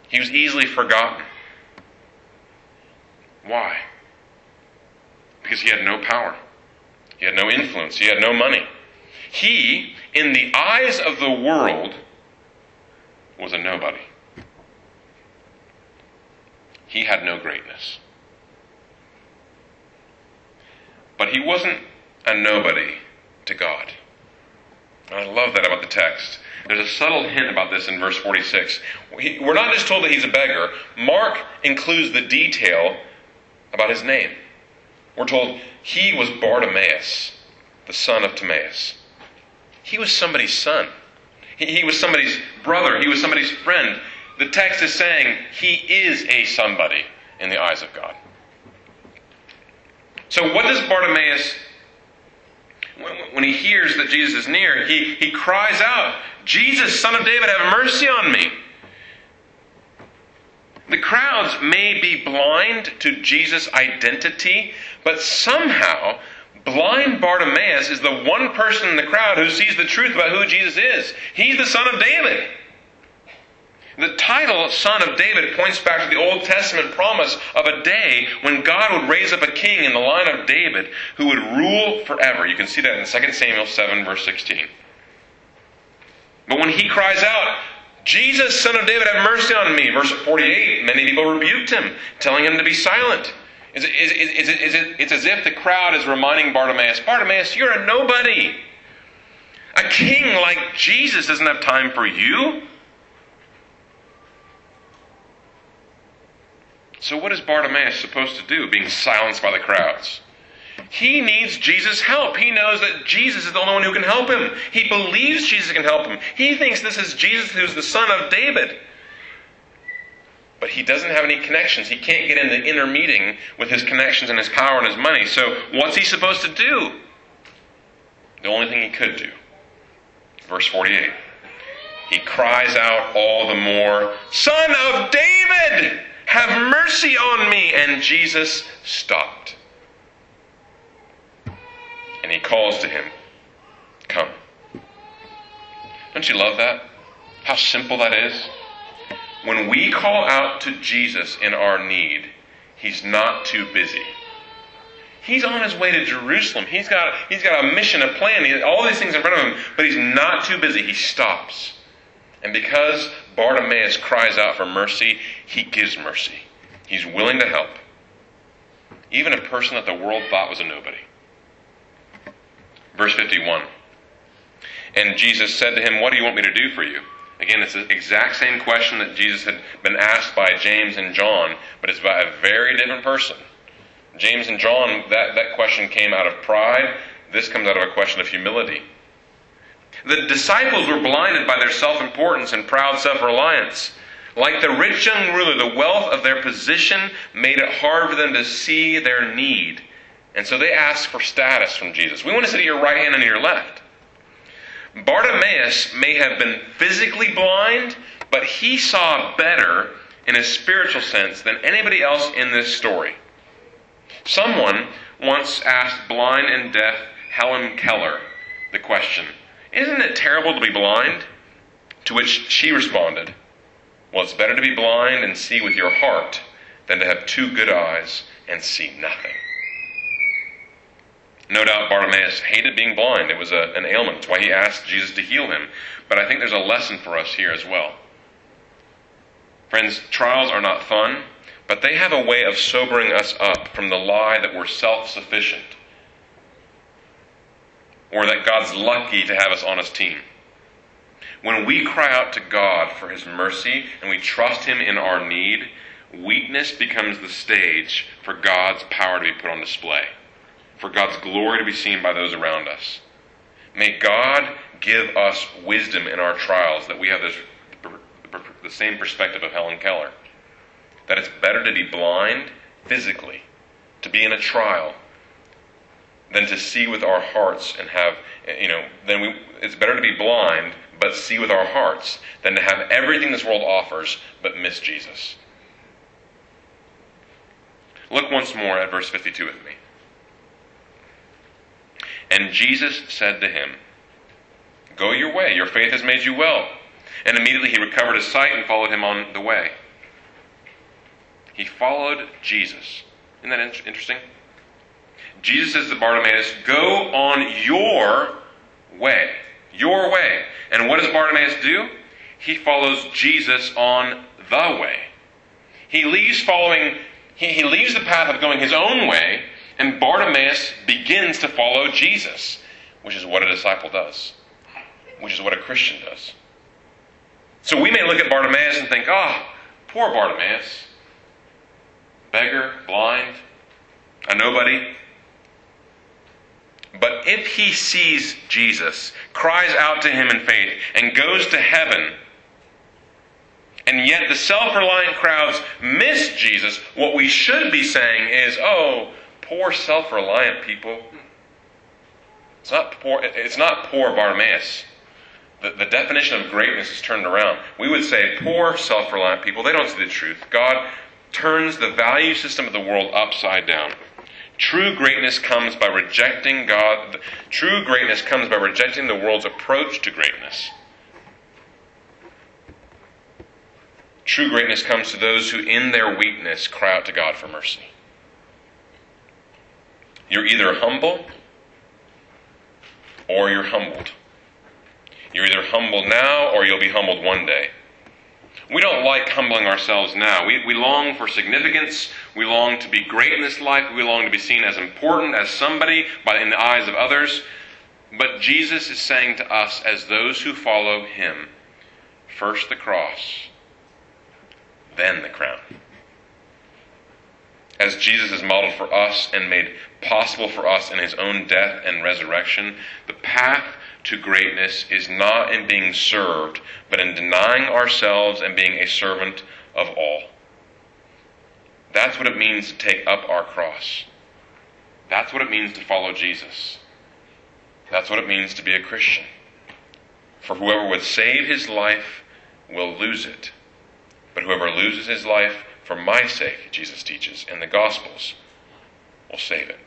[0.09, 1.25] He was easily forgotten.
[3.45, 3.79] Why?
[5.41, 6.35] Because he had no power.
[7.19, 7.97] He had no influence.
[7.97, 8.67] He had no money.
[9.31, 11.95] He, in the eyes of the world,
[13.39, 14.01] was a nobody.
[16.91, 18.01] He had no greatness.
[21.17, 21.79] But he wasn't
[22.27, 22.97] a nobody
[23.45, 23.93] to God.
[25.13, 26.41] I love that about the text.
[26.67, 28.81] There's a subtle hint about this in verse 46.
[29.13, 32.97] We're not just told that he's a beggar, Mark includes the detail
[33.73, 34.31] about his name.
[35.17, 37.33] We're told he was Bartimaeus,
[37.87, 38.95] the son of Timaeus.
[39.85, 40.89] He was somebody's son.
[41.57, 42.99] He, was somebody's brother.
[42.99, 44.01] He was somebody's friend.
[44.41, 47.03] The text is saying he is a somebody
[47.41, 48.17] in the eyes of God.
[50.31, 51.55] So, what does Bartimaeus
[53.33, 57.49] when he hears that Jesus is near, he, he cries out, Jesus, son of David,
[57.49, 58.51] have mercy on me.
[60.89, 64.73] The crowds may be blind to Jesus' identity,
[65.05, 66.19] but somehow
[66.65, 70.47] blind Bartimaeus is the one person in the crowd who sees the truth about who
[70.47, 71.15] Jesus is.
[71.35, 72.51] He's the son of David.
[74.01, 78.29] The title, Son of David, points back to the Old Testament promise of a day
[78.41, 80.89] when God would raise up a king in the line of David
[81.19, 82.47] who would rule forever.
[82.47, 84.67] You can see that in 2 Samuel 7, verse 16.
[86.49, 87.59] But when he cries out,
[88.05, 92.45] Jesus, Son of David, have mercy on me, verse 48, many people rebuked him, telling
[92.45, 93.35] him to be silent.
[93.75, 97.01] Is it, is, is, it, is it, it's as if the crowd is reminding Bartimaeus,
[97.01, 98.57] Bartimaeus, you're a nobody.
[99.77, 102.63] A king like Jesus doesn't have time for you.
[107.01, 110.21] So, what is Bartimaeus supposed to do, being silenced by the crowds?
[110.91, 112.37] He needs Jesus' help.
[112.37, 114.57] He knows that Jesus is the only one who can help him.
[114.73, 116.19] He believes Jesus can help him.
[116.37, 118.79] He thinks this is Jesus who's the son of David.
[120.59, 121.89] But he doesn't have any connections.
[121.89, 124.97] He can't get in the inner meeting with his connections and his power and his
[124.97, 125.27] money.
[125.27, 127.01] So, what's he supposed to do?
[128.43, 129.31] The only thing he could do.
[130.49, 131.11] Verse 48.
[132.11, 136.01] He cries out all the more, Son of David!
[136.31, 137.75] Have mercy on me.
[137.75, 139.57] And Jesus stopped.
[142.23, 143.05] And he calls to him,
[144.07, 144.29] Come.
[146.15, 146.83] Don't you love that?
[147.43, 148.49] How simple that is?
[149.45, 152.27] When we call out to Jesus in our need,
[152.77, 154.05] he's not too busy.
[155.23, 156.67] He's on his way to Jerusalem.
[156.67, 159.65] He's got, he's got a mission, a plan, all these things in front of him,
[159.75, 160.85] but he's not too busy.
[160.85, 161.73] He stops.
[162.45, 163.11] And because
[163.41, 166.35] Bartimaeus cries out for mercy, he gives mercy.
[166.87, 167.71] He's willing to help.
[169.11, 170.99] Even a person that the world thought was a nobody.
[172.99, 173.63] Verse 51.
[174.95, 177.01] And Jesus said to him, What do you want me to do for you?
[177.41, 181.57] Again, it's the exact same question that Jesus had been asked by James and John,
[181.81, 183.39] but it's by a very different person.
[184.19, 186.95] James and John, that, that question came out of pride.
[187.33, 188.83] This comes out of a question of humility.
[190.05, 193.93] The disciples were blinded by their self importance and proud self reliance.
[194.37, 198.33] Like the rich young ruler, the wealth of their position made it hard for them
[198.35, 199.83] to see their need.
[200.35, 202.25] And so they asked for status from Jesus.
[202.25, 203.83] We want to sit at your right hand and your left.
[205.05, 207.97] Bartimaeus may have been physically blind,
[208.31, 209.91] but he saw better
[210.27, 213.17] in a spiritual sense than anybody else in this story.
[214.25, 214.87] Someone
[215.21, 216.97] once asked blind and deaf
[217.33, 218.21] Helen Keller
[218.73, 219.27] the question
[219.73, 221.25] Isn't it terrible to be blind?
[222.07, 223.35] To which she responded,
[224.13, 226.41] Well, it's better to be blind and see with your heart
[226.89, 229.35] than to have two good eyes and see nothing.
[231.49, 233.31] No doubt Bartimaeus hated being blind.
[233.31, 234.19] It was a, an ailment.
[234.19, 235.69] That's why he asked Jesus to heal him.
[236.09, 237.95] But I think there's a lesson for us here as well.
[239.69, 241.23] Friends, trials are not fun,
[241.69, 245.09] but they have a way of sobering us up from the lie that we're self
[245.09, 245.65] sufficient
[248.13, 250.19] or that God's lucky to have us on his team.
[251.43, 255.27] When we cry out to God for his mercy and we trust him in our
[255.27, 255.69] need,
[256.13, 260.07] weakness becomes the stage for God's power to be put on display
[260.81, 263.01] for God's glory to be seen by those around us.
[263.77, 267.37] May God give us wisdom in our trials that we have this,
[268.63, 270.11] the same perspective of Helen Keller.
[271.07, 272.51] That it's better to be blind
[272.87, 273.43] physically,
[274.03, 274.95] to be in a trial,
[276.33, 278.15] than to see with our hearts and have,
[278.61, 282.55] you know, then we, it's better to be blind but see with our hearts than
[282.55, 285.37] to have everything this world offers but miss Jesus.
[288.11, 289.73] Look once more at verse 52 with me.
[292.31, 293.77] And Jesus said to him,
[294.97, 296.69] Go your way, your faith has made you well.
[297.25, 299.73] And immediately he recovered his sight and followed him on the way.
[301.55, 303.03] He followed Jesus.
[303.41, 304.19] Isn't that interesting?
[305.43, 308.35] Jesus says to Bartimaeus, Go on your
[308.99, 309.31] way.
[309.73, 310.45] Your way.
[310.71, 311.89] And what does Bartimaeus do?
[312.39, 314.97] He follows Jesus on the way.
[315.89, 316.99] He leaves following,
[317.35, 319.43] he, he leaves the path of going his own way
[319.81, 322.59] and Bartimaeus begins to follow Jesus,
[323.01, 324.35] which is what a disciple does,
[325.21, 326.35] which is what a Christian does.
[327.63, 329.43] So we may look at Bartimaeus and think, oh,
[329.89, 330.85] poor Bartimaeus.
[332.31, 333.37] Beggar, blind,
[334.29, 334.95] a nobody.
[336.99, 342.15] But if he sees Jesus, cries out to him in faith, and goes to heaven,
[343.87, 349.13] and yet the self reliant crowds miss Jesus, what we should be saying is, oh,
[349.43, 351.01] poor, self-reliant people.
[352.61, 353.21] It's not poor.
[353.23, 354.85] It's not poor Bartimaeus.
[355.63, 357.59] The, the definition of greatness is turned around.
[357.79, 359.63] We would say poor, self-reliant people.
[359.63, 360.39] They don't see the truth.
[360.51, 360.89] God
[361.33, 363.93] turns the value system of the world upside down.
[364.61, 367.19] True greatness comes by rejecting God.
[367.49, 370.69] True greatness comes by rejecting the world's approach to greatness.
[374.27, 377.81] True greatness comes to those who, in their weakness, cry out to God for mercy.
[380.29, 381.25] You're either humble
[383.31, 384.11] or you're humbled.
[385.33, 387.71] You're either humbled now or you'll be humbled one day.
[388.73, 390.47] We don't like humbling ourselves now.
[390.47, 392.11] We, we long for significance.
[392.37, 393.95] We long to be great in this life.
[393.95, 397.43] We long to be seen as important, as somebody by, in the eyes of others.
[398.17, 401.49] But Jesus is saying to us, as those who follow him,
[402.39, 403.49] first the cross,
[404.97, 405.61] then the crown
[407.81, 411.83] as Jesus is modeled for us and made possible for us in his own death
[411.87, 412.77] and resurrection,
[413.07, 413.65] the path
[414.05, 416.61] to greatness is not in being served,
[416.91, 419.43] but in denying ourselves and being a servant
[419.75, 420.25] of all.
[421.93, 424.05] That's what it means to take up our cross.
[425.09, 426.79] That's what it means to follow Jesus.
[427.91, 429.25] That's what it means to be a Christian.
[430.41, 432.23] For whoever would save his life
[432.71, 433.51] will lose it,
[434.35, 438.35] but whoever loses his life for my sake, Jesus teaches in the Gospels,
[439.31, 439.79] will save it.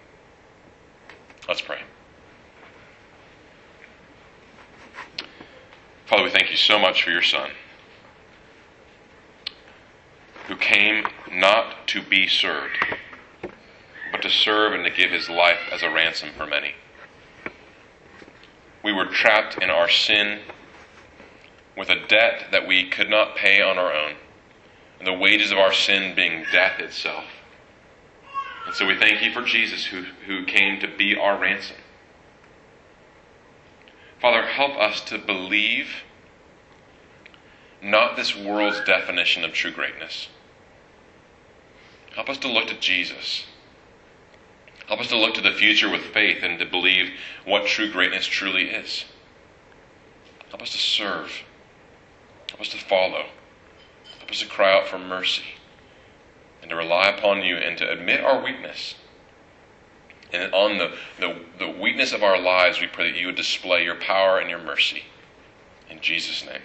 [1.47, 1.80] Let's pray.
[6.06, 7.51] Father, we thank you so much for your Son,
[10.48, 12.78] who came not to be served,
[14.12, 16.74] but to serve and to give his life as a ransom for many.
[18.84, 20.41] We were trapped in our sin
[21.78, 24.14] with a debt that we could not pay on our own,
[25.00, 27.26] and the wages of our sin being death itself.
[28.66, 31.78] And so we thank you for Jesus who, who came to be our ransom.
[34.22, 35.89] Father, help us to believe
[37.82, 40.30] not this world's definition of true greatness.
[42.16, 43.45] Help us to look to Jesus.
[44.88, 47.09] Help us to look to the future with faith and to believe
[47.45, 49.05] what true greatness truly is.
[50.49, 51.32] Help us to serve.
[52.49, 53.26] Help us to follow.
[54.20, 55.55] Help us to cry out for mercy
[56.61, 58.95] and to rely upon you and to admit our weakness.
[60.32, 63.84] And on the, the, the weakness of our lives, we pray that you would display
[63.84, 65.03] your power and your mercy.
[65.89, 66.61] In Jesus' name.